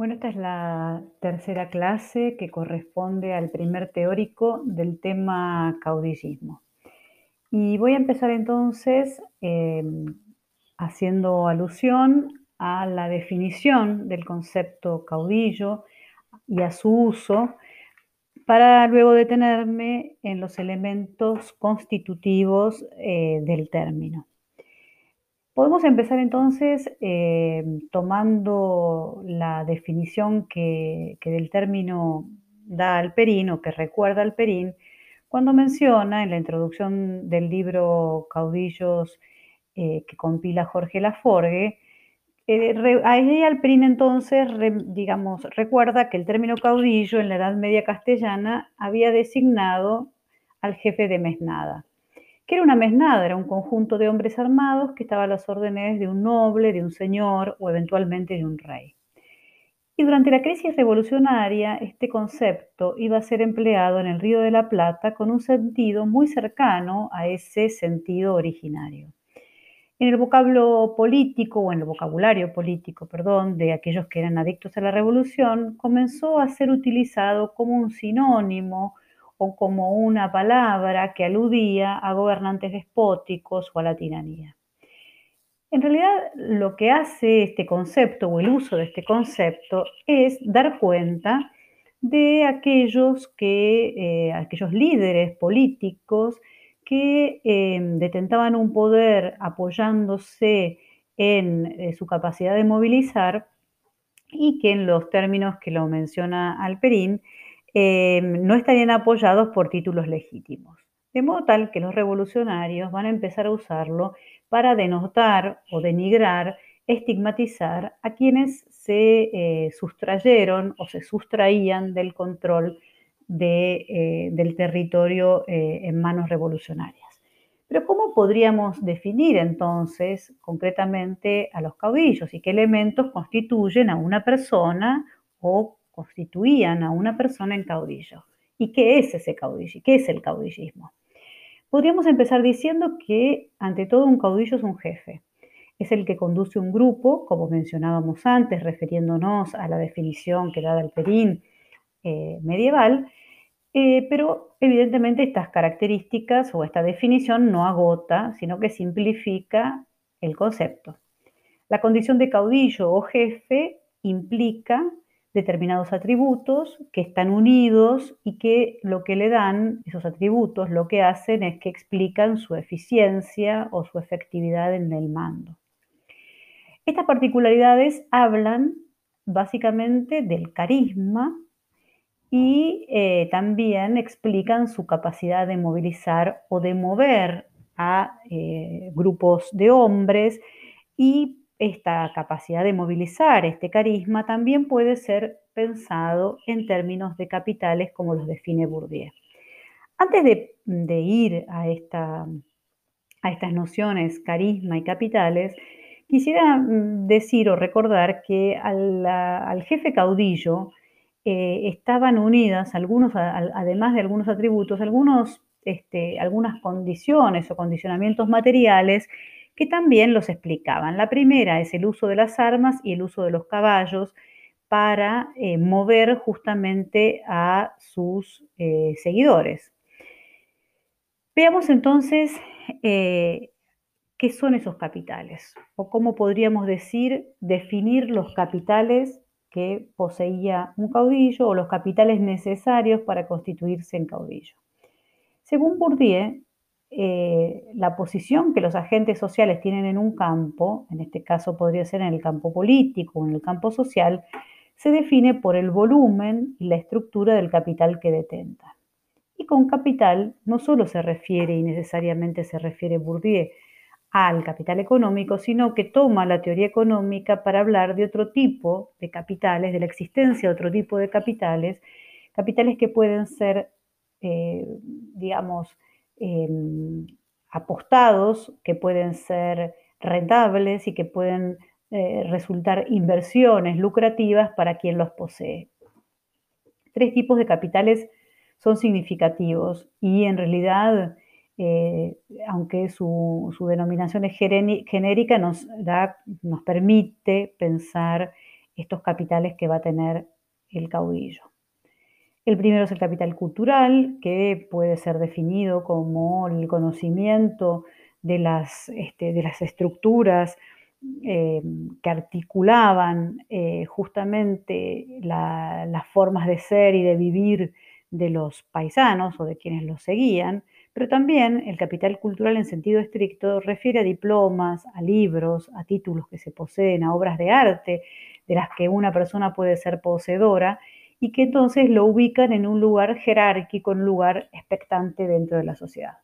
Bueno, 0.00 0.14
esta 0.14 0.30
es 0.30 0.36
la 0.36 1.02
tercera 1.20 1.68
clase 1.68 2.36
que 2.38 2.50
corresponde 2.50 3.34
al 3.34 3.50
primer 3.50 3.92
teórico 3.92 4.62
del 4.64 4.98
tema 4.98 5.78
caudillismo. 5.82 6.62
Y 7.50 7.76
voy 7.76 7.92
a 7.92 7.96
empezar 7.98 8.30
entonces 8.30 9.22
em, 9.42 10.06
haciendo 10.78 11.48
alusión 11.48 12.32
a 12.56 12.86
la 12.86 13.10
definición 13.10 14.08
del 14.08 14.24
concepto 14.24 15.04
caudillo 15.04 15.84
y 16.46 16.62
a 16.62 16.70
su 16.70 16.88
uso 16.88 17.56
para 18.46 18.86
luego 18.86 19.12
detenerme 19.12 20.16
en 20.22 20.40
los 20.40 20.58
elementos 20.58 21.52
constitutivos 21.52 22.86
eh, 22.96 23.40
del 23.42 23.68
término. 23.68 24.29
Podemos 25.54 25.82
empezar 25.84 26.18
entonces 26.20 26.90
eh, 27.00 27.64
tomando 27.90 29.20
la 29.24 29.64
definición 29.64 30.46
que, 30.46 31.18
del 31.24 31.50
término 31.50 32.28
da 32.66 32.98
Alperín 32.98 33.50
o 33.50 33.60
que 33.60 33.72
recuerda 33.72 34.22
Alperín 34.22 34.74
cuando 35.28 35.52
menciona 35.52 36.22
en 36.22 36.30
la 36.30 36.36
introducción 36.36 37.28
del 37.28 37.48
libro 37.48 38.28
Caudillos 38.30 39.18
eh, 39.74 40.04
que 40.06 40.16
compila 40.16 40.64
Jorge 40.64 41.00
Laforgue, 41.00 41.78
eh, 42.46 43.00
ahí 43.04 43.42
Alperín 43.42 43.82
entonces, 43.84 44.48
digamos, 44.86 45.42
recuerda 45.56 46.10
que 46.10 46.16
el 46.16 46.26
término 46.26 46.54
caudillo 46.56 47.20
en 47.20 47.28
la 47.28 47.36
Edad 47.36 47.56
Media 47.56 47.84
castellana 47.84 48.72
había 48.76 49.10
designado 49.10 50.12
al 50.60 50.74
jefe 50.74 51.08
de 51.08 51.18
mesnada 51.18 51.84
que 52.50 52.56
era 52.56 52.64
una 52.64 52.74
mesnada, 52.74 53.24
era 53.24 53.36
un 53.36 53.46
conjunto 53.46 53.96
de 53.96 54.08
hombres 54.08 54.36
armados 54.36 54.90
que 54.96 55.04
estaba 55.04 55.22
a 55.22 55.28
las 55.28 55.48
órdenes 55.48 56.00
de 56.00 56.08
un 56.08 56.24
noble, 56.24 56.72
de 56.72 56.82
un 56.82 56.90
señor 56.90 57.54
o 57.60 57.70
eventualmente 57.70 58.34
de 58.34 58.44
un 58.44 58.58
rey. 58.58 58.96
Y 59.96 60.02
durante 60.02 60.32
la 60.32 60.42
crisis 60.42 60.74
revolucionaria, 60.74 61.76
este 61.76 62.08
concepto 62.08 62.96
iba 62.98 63.18
a 63.18 63.22
ser 63.22 63.40
empleado 63.40 64.00
en 64.00 64.08
el 64.08 64.18
Río 64.18 64.40
de 64.40 64.50
la 64.50 64.68
Plata 64.68 65.14
con 65.14 65.30
un 65.30 65.38
sentido 65.38 66.06
muy 66.06 66.26
cercano 66.26 67.08
a 67.12 67.28
ese 67.28 67.68
sentido 67.68 68.34
originario. 68.34 69.12
En 70.00 70.08
el 70.08 70.16
vocablo 70.16 70.94
político, 70.96 71.60
o 71.60 71.72
en 71.72 71.78
el 71.78 71.84
vocabulario 71.84 72.52
político, 72.52 73.06
perdón, 73.06 73.58
de 73.58 73.72
aquellos 73.72 74.08
que 74.08 74.18
eran 74.18 74.38
adictos 74.38 74.76
a 74.76 74.80
la 74.80 74.90
revolución, 74.90 75.76
comenzó 75.76 76.40
a 76.40 76.48
ser 76.48 76.70
utilizado 76.70 77.54
como 77.54 77.76
un 77.76 77.90
sinónimo 77.90 78.96
o 79.42 79.56
como 79.56 79.94
una 79.94 80.30
palabra 80.30 81.14
que 81.14 81.24
aludía 81.24 81.96
a 81.96 82.12
gobernantes 82.12 82.72
despóticos 82.72 83.70
o 83.72 83.78
a 83.78 83.82
la 83.82 83.96
tiranía. 83.96 84.54
En 85.70 85.80
realidad, 85.80 86.32
lo 86.34 86.76
que 86.76 86.90
hace 86.90 87.42
este 87.44 87.64
concepto 87.64 88.28
o 88.28 88.38
el 88.38 88.50
uso 88.50 88.76
de 88.76 88.84
este 88.84 89.02
concepto 89.02 89.86
es 90.06 90.38
dar 90.42 90.78
cuenta 90.78 91.52
de 92.02 92.44
aquellos, 92.44 93.28
que, 93.28 93.94
eh, 93.96 94.32
aquellos 94.34 94.72
líderes 94.74 95.34
políticos 95.38 96.38
que 96.84 97.40
em, 97.42 97.98
detentaban 97.98 98.54
un 98.54 98.74
poder 98.74 99.36
apoyándose 99.40 100.80
en 101.16 101.80
eh, 101.80 101.94
su 101.94 102.04
capacidad 102.04 102.54
de 102.54 102.64
movilizar 102.64 103.46
y 104.28 104.58
que 104.58 104.72
en 104.72 104.86
los 104.86 105.08
términos 105.08 105.56
que 105.62 105.70
lo 105.70 105.86
menciona 105.86 106.62
Alperín, 106.62 107.22
Em, 107.72 108.42
no 108.44 108.54
estarían 108.54 108.90
apoyados 108.90 109.48
por 109.48 109.68
títulos 109.68 110.08
legítimos. 110.08 110.78
De 111.12 111.22
modo 111.22 111.44
tal 111.44 111.70
que 111.70 111.80
los 111.80 111.94
revolucionarios 111.94 112.90
van 112.92 113.06
a 113.06 113.10
empezar 113.10 113.46
a 113.46 113.50
usarlo 113.50 114.14
para 114.48 114.74
denotar 114.74 115.60
o 115.70 115.80
denigrar, 115.80 116.58
estigmatizar 116.86 117.96
a 118.02 118.14
quienes 118.14 118.64
se 118.70 119.30
eh, 119.32 119.70
sustrayeron 119.72 120.74
o 120.78 120.86
se 120.86 121.02
sustraían 121.02 121.94
del 121.94 122.14
control 122.14 122.78
eh, 123.38 124.30
del 124.32 124.56
territorio 124.56 125.44
eh, 125.46 125.82
en 125.84 126.00
manos 126.00 126.28
revolucionarias. 126.28 127.20
Pero 127.68 127.86
¿cómo 127.86 128.12
podríamos 128.12 128.84
definir 128.84 129.36
entonces 129.36 130.34
concretamente 130.40 131.48
a 131.52 131.60
los 131.60 131.76
caudillos 131.76 132.34
y 132.34 132.40
qué 132.40 132.50
elementos 132.50 133.12
constituyen 133.12 133.90
a 133.90 133.94
una 133.94 134.24
persona 134.24 135.04
o 135.38 135.79
constituían 135.90 136.82
a 136.82 136.90
una 136.90 137.16
persona 137.16 137.54
en 137.54 137.64
caudillo. 137.64 138.24
¿Y 138.58 138.72
qué 138.72 138.98
es 138.98 139.14
ese 139.14 139.34
caudillo? 139.34 139.80
¿Qué 139.84 139.96
es 139.96 140.08
el 140.08 140.22
caudillismo? 140.22 140.92
Podríamos 141.70 142.06
empezar 142.06 142.42
diciendo 142.42 142.98
que 143.04 143.50
ante 143.58 143.86
todo 143.86 144.04
un 144.04 144.18
caudillo 144.18 144.56
es 144.56 144.62
un 144.62 144.76
jefe. 144.76 145.22
Es 145.78 145.92
el 145.92 146.04
que 146.04 146.16
conduce 146.16 146.58
un 146.58 146.72
grupo, 146.72 147.24
como 147.26 147.48
mencionábamos 147.48 148.26
antes, 148.26 148.62
refiriéndonos 148.62 149.54
a 149.54 149.66
la 149.68 149.78
definición 149.78 150.52
que 150.52 150.60
da 150.60 150.78
Alperín 150.78 151.42
eh, 152.02 152.38
medieval, 152.42 153.10
eh, 153.72 154.06
pero 154.10 154.56
evidentemente 154.60 155.22
estas 155.22 155.48
características 155.50 156.54
o 156.54 156.64
esta 156.64 156.82
definición 156.82 157.52
no 157.52 157.66
agota, 157.66 158.34
sino 158.38 158.58
que 158.58 158.68
simplifica 158.68 159.86
el 160.20 160.36
concepto. 160.36 160.98
La 161.68 161.80
condición 161.80 162.18
de 162.18 162.30
caudillo 162.30 162.92
o 162.92 163.00
jefe 163.02 163.78
implica 164.02 164.84
determinados 165.32 165.92
atributos 165.92 166.78
que 166.92 167.00
están 167.00 167.30
unidos 167.30 168.16
y 168.24 168.38
que 168.38 168.78
lo 168.82 169.04
que 169.04 169.16
le 169.16 169.28
dan, 169.28 169.82
esos 169.86 170.04
atributos, 170.04 170.70
lo 170.70 170.88
que 170.88 171.02
hacen 171.02 171.42
es 171.42 171.60
que 171.60 171.68
explican 171.68 172.38
su 172.38 172.56
eficiencia 172.56 173.68
o 173.70 173.84
su 173.84 173.98
efectividad 173.98 174.74
en 174.74 174.92
el 174.92 175.08
mando. 175.08 175.56
Estas 176.84 177.04
particularidades 177.04 178.04
hablan 178.10 178.74
básicamente 179.24 180.22
del 180.22 180.52
carisma 180.52 181.36
y 182.30 182.86
eh, 182.88 183.28
también 183.30 183.96
explican 183.96 184.68
su 184.68 184.86
capacidad 184.86 185.46
de 185.46 185.56
movilizar 185.56 186.42
o 186.48 186.60
de 186.60 186.74
mover 186.74 187.46
a 187.76 188.20
eh, 188.30 188.90
grupos 188.94 189.48
de 189.52 189.70
hombres 189.70 190.40
y 190.96 191.39
esta 191.60 192.10
capacidad 192.14 192.64
de 192.64 192.72
movilizar 192.72 193.44
este 193.44 193.68
carisma 193.68 194.24
también 194.24 194.66
puede 194.66 194.96
ser 194.96 195.40
pensado 195.52 196.38
en 196.46 196.66
términos 196.66 197.18
de 197.18 197.28
capitales 197.28 197.92
como 197.92 198.14
los 198.14 198.26
define 198.26 198.64
Bourdieu. 198.64 199.10
Antes 199.98 200.24
de, 200.64 201.00
ir 201.00 201.44
a, 201.50 201.68
esta, 201.68 202.26
a 203.22 203.30
estas 203.30 203.52
nociones 203.52 204.20
carisma 204.20 204.78
y 204.78 204.84
capitales, 204.84 205.54
quisiera 206.08 206.56
mm, 206.56 207.06
decir 207.06 207.50
o 207.50 207.56
recordar 207.56 208.22
que 208.26 208.56
al, 208.56 209.62
jefe 209.64 209.92
caudillo 209.92 210.72
eh, 211.26 211.68
estaban 211.68 212.18
unidas 212.18 212.74
algunos, 212.74 213.12
además 213.14 213.92
de 213.92 214.00
algunos 214.00 214.28
atributos, 214.28 214.80
algunos, 214.80 215.42
este, 215.66 216.18
algunas 216.20 216.58
condiciones 216.62 217.50
o 217.50 217.56
condicionamientos 217.56 218.26
materiales 218.30 219.10
que 219.60 219.66
también 219.66 220.14
los 220.14 220.30
explicaban. 220.30 220.96
La 220.96 221.10
primera 221.10 221.60
es 221.60 221.74
el 221.74 221.84
uso 221.84 222.06
de 222.06 222.16
las 222.16 222.38
armas 222.38 222.80
y 222.82 222.94
el 222.94 223.02
uso 223.02 223.24
de 223.24 223.30
los 223.30 223.44
caballos 223.44 224.14
para 224.68 225.34
eh, 225.36 225.58
mover 225.58 226.16
justamente 226.16 227.22
a 227.28 227.74
sus 227.78 228.42
eh, 228.56 228.94
seguidores. 229.02 229.70
Veamos 231.36 231.68
entonces 231.68 232.32
eh, 232.82 233.50
qué 234.16 234.32
son 234.32 234.54
esos 234.54 234.76
capitales 234.76 235.54
o 235.76 235.90
cómo 235.90 236.14
podríamos 236.14 236.66
decir 236.66 237.26
definir 237.40 238.08
los 238.08 238.32
capitales 238.32 239.20
que 239.50 239.90
poseía 239.94 240.72
un 240.78 240.90
caudillo 240.90 241.48
o 241.48 241.54
los 241.54 241.68
capitales 241.68 242.18
necesarios 242.18 243.02
para 243.02 243.28
constituirse 243.28 243.98
en 243.98 244.06
caudillo. 244.06 244.54
Según 245.42 245.78
Bourdieu, 245.78 246.40
eh, 246.92 247.70
la 247.74 247.94
posición 247.94 248.52
que 248.52 248.60
los 248.60 248.74
agentes 248.74 249.18
sociales 249.18 249.60
tienen 249.60 249.84
en 249.84 249.96
un 249.96 250.16
campo, 250.16 250.86
en 250.90 251.00
este 251.00 251.22
caso 251.22 251.56
podría 251.56 251.84
ser 251.84 252.00
en 252.00 252.14
el 252.14 252.20
campo 252.20 252.52
político 252.52 253.20
o 253.20 253.28
en 253.28 253.34
el 253.34 253.42
campo 253.42 253.70
social, 253.70 254.24
se 254.74 254.90
define 254.90 255.34
por 255.34 255.56
el 255.56 255.70
volumen 255.70 256.56
y 256.58 256.66
la 256.66 256.76
estructura 256.76 257.34
del 257.34 257.50
capital 257.50 258.00
que 258.00 258.10
detenta. 258.10 258.76
Y 259.36 259.46
con 259.46 259.68
capital 259.68 260.34
no 260.44 260.58
solo 260.58 260.86
se 260.86 261.00
refiere 261.00 261.56
y 261.56 261.62
necesariamente 261.62 262.44
se 262.44 262.58
refiere 262.58 262.98
Bourdieu 262.98 263.48
al 264.10 264.42
capital 264.42 264.80
económico, 264.80 265.38
sino 265.38 265.74
que 265.74 265.84
toma 265.84 266.26
la 266.26 266.42
teoría 266.42 266.66
económica 266.66 267.44
para 267.44 267.60
hablar 267.60 267.94
de 267.94 268.04
otro 268.04 268.32
tipo 268.32 268.92
de 269.00 269.10
capitales, 269.10 269.72
de 269.72 269.78
la 269.78 269.86
existencia 269.86 270.48
de 270.48 270.54
otro 270.54 270.70
tipo 270.70 270.98
de 270.98 271.08
capitales, 271.08 271.80
capitales 272.32 272.76
que 272.76 272.88
pueden 272.88 273.26
ser, 273.28 273.70
eh, 274.20 274.66
digamos, 275.14 275.76
Em, 276.22 277.06
apostados, 277.48 278.52
que 278.62 278.74
pueden 278.74 279.14
ser 279.14 279.74
rentables 280.00 280.86
y 280.86 280.92
que 280.92 281.06
pueden 281.06 281.56
eh, 281.90 282.24
resultar 282.28 282.84
inversiones 282.90 283.78
lucrativas 283.78 284.50
para 284.54 284.76
quien 284.76 284.98
los 284.98 285.10
posee. 285.12 285.70
Tres 286.92 287.14
tipos 287.14 287.38
de 287.38 287.46
capitales 287.46 288.08
son 288.58 288.76
significativos 288.76 289.88
y 289.98 290.24
en 290.24 290.36
realidad, 290.36 291.16
eh, 291.56 292.18
aunque 292.46 292.90
su, 292.90 293.56
denominación 293.66 294.26
es 294.26 294.36
genérica, 294.36 295.38
nos, 295.38 295.66
da, 295.78 296.18
nos 296.42 296.62
permite 296.64 297.54
pensar 297.58 298.34
estos 298.76 299.02
capitales 299.02 299.54
que 299.56 299.68
va 299.68 299.76
a 299.76 299.80
tener 299.80 300.26
el 300.68 300.90
caudillo. 300.90 301.49
El 302.46 302.56
primero 302.56 302.84
es 302.84 302.92
el 302.92 302.98
capital 302.98 303.34
cultural, 303.36 304.16
que 304.22 304.66
puede 304.70 304.96
ser 304.96 305.18
definido 305.18 305.84
como 305.84 306.48
el 306.48 306.66
conocimiento 306.68 307.84
de 308.22 308.38
las, 308.38 308.88
este, 308.88 309.32
de 309.32 309.42
las 309.42 309.60
estructuras 309.62 310.56
eh, 311.22 311.62
que 312.02 312.10
articulaban 312.10 313.38
eh, 313.48 313.84
justamente 313.86 315.06
las 315.22 316.06
formas 316.12 316.46
de 316.46 316.58
ser 316.58 316.94
y 316.94 317.02
de 317.02 317.16
vivir 317.16 317.72
de 318.10 318.30
los 318.30 318.64
paisanos 318.64 319.38
o 319.38 319.44
de 319.44 319.56
quienes 319.56 319.84
los 319.84 320.02
seguían, 320.02 320.64
pero 320.92 321.08
también 321.08 321.62
el 321.68 321.76
capital 321.76 322.18
cultural 322.18 322.56
en 322.56 322.64
sentido 322.64 323.00
estricto 323.00 323.60
refiere 323.60 324.00
a 324.00 324.02
diplomas, 324.02 324.84
a 324.94 325.00
libros, 325.00 325.70
a 325.76 325.84
títulos 325.84 326.26
que 326.28 326.38
se 326.38 326.50
poseen, 326.50 327.04
a 327.04 327.14
obras 327.14 327.38
de 327.38 327.50
arte 327.50 328.02
de 328.48 328.54
las 328.54 328.68
que 328.76 328.88
una 328.88 329.12
persona 329.12 329.54
puede 329.54 329.76
ser 329.76 330.00
poseedora 330.00 330.80
y 331.20 331.32
que 331.32 331.42
entonces 331.42 331.88
lo 331.90 332.06
ubican 332.06 332.52
en 332.52 332.66
un 332.66 332.80
lugar 332.80 333.16
jerárquico, 333.18 333.92
en 333.92 333.98
un 333.98 334.06
lugar 334.06 334.48
expectante 334.52 335.28
dentro 335.28 335.58
de 335.58 335.64
la 335.64 335.76
sociedad. 335.76 336.18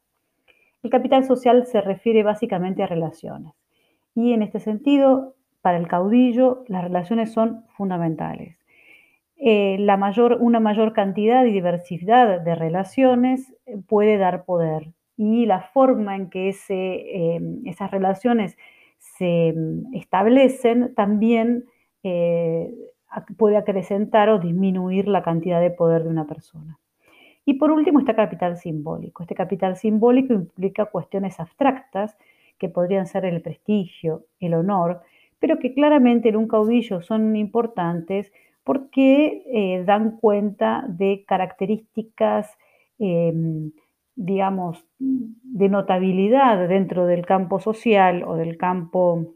El 0.83 0.91
capital 0.91 1.25
social 1.25 1.67
se 1.67 1.81
refiere 1.81 2.23
básicamente 2.23 2.83
a 2.83 2.87
relaciones 2.87 3.53
y 4.15 4.33
en 4.33 4.43
este 4.43 4.59
sentido, 4.59 5.35
para 5.61 5.77
el 5.77 5.89
caudillo, 5.89 6.65
las 6.69 6.83
relaciones 6.83 7.33
son 7.33 7.65
fundamentales. 7.77 8.57
Eh, 9.37 9.77
la 9.79 9.99
mayor, 9.99 10.39
una 10.41 10.61
mayor 10.61 10.95
cantidad 10.95 11.45
y 11.45 11.53
diversidad 11.53 12.41
de 12.41 12.55
relaciones 12.55 13.55
eh, 13.67 13.77
puede 13.87 14.17
dar 14.17 14.47
poder 14.47 14.93
y 15.19 15.45
la 15.45 15.61
forma 15.61 16.17
en 16.17 16.31
que 16.31 16.49
ese, 16.49 16.75
eh, 16.75 17.41
esas 17.67 17.91
relaciones 17.91 18.57
se 18.99 19.53
mm, 19.55 19.95
establecen 19.95 20.95
también 20.95 21.65
puede 23.37 23.57
acrecentar 23.57 24.29
o 24.29 24.39
disminuir 24.39 25.09
la 25.09 25.23
cantidad 25.23 25.61
de 25.61 25.71
poder 25.71 26.05
de 26.05 26.11
una 26.11 26.27
persona. 26.27 26.79
Y 27.45 27.55
por 27.55 27.71
último 27.71 28.01
está 28.01 28.17
capital 28.17 28.57
simbólico. 28.57 29.23
Este 29.23 29.35
capital 29.35 29.77
simbólico 29.77 30.35
implica 30.35 30.87
cuestiones 30.87 31.39
abstractas 31.39 32.17
que 32.59 32.69
podrían 32.69 33.07
ser 33.07 33.25
el 33.25 33.41
prestigio, 33.41 34.25
el 34.41 34.55
honor, 34.55 35.03
pero 35.39 35.59
que 35.59 35.73
claramente 35.73 36.29
en 36.29 36.37
un 36.37 36.49
caudillo 36.49 37.03
son 37.03 37.37
importantes 37.37 38.33
porque 38.65 39.45
eh, 39.47 39.85
dan 39.85 40.17
cuenta 40.17 40.85
de 40.89 41.25
características, 41.27 42.51
em, 42.99 43.71
digamos, 44.17 44.85
de 44.99 45.69
notabilidad 45.69 46.69
dentro 46.69 47.07
del 47.07 47.25
campo 47.25 47.61
social 47.61 48.25
o 48.25 48.35
del 48.35 48.57
campo 48.57 49.35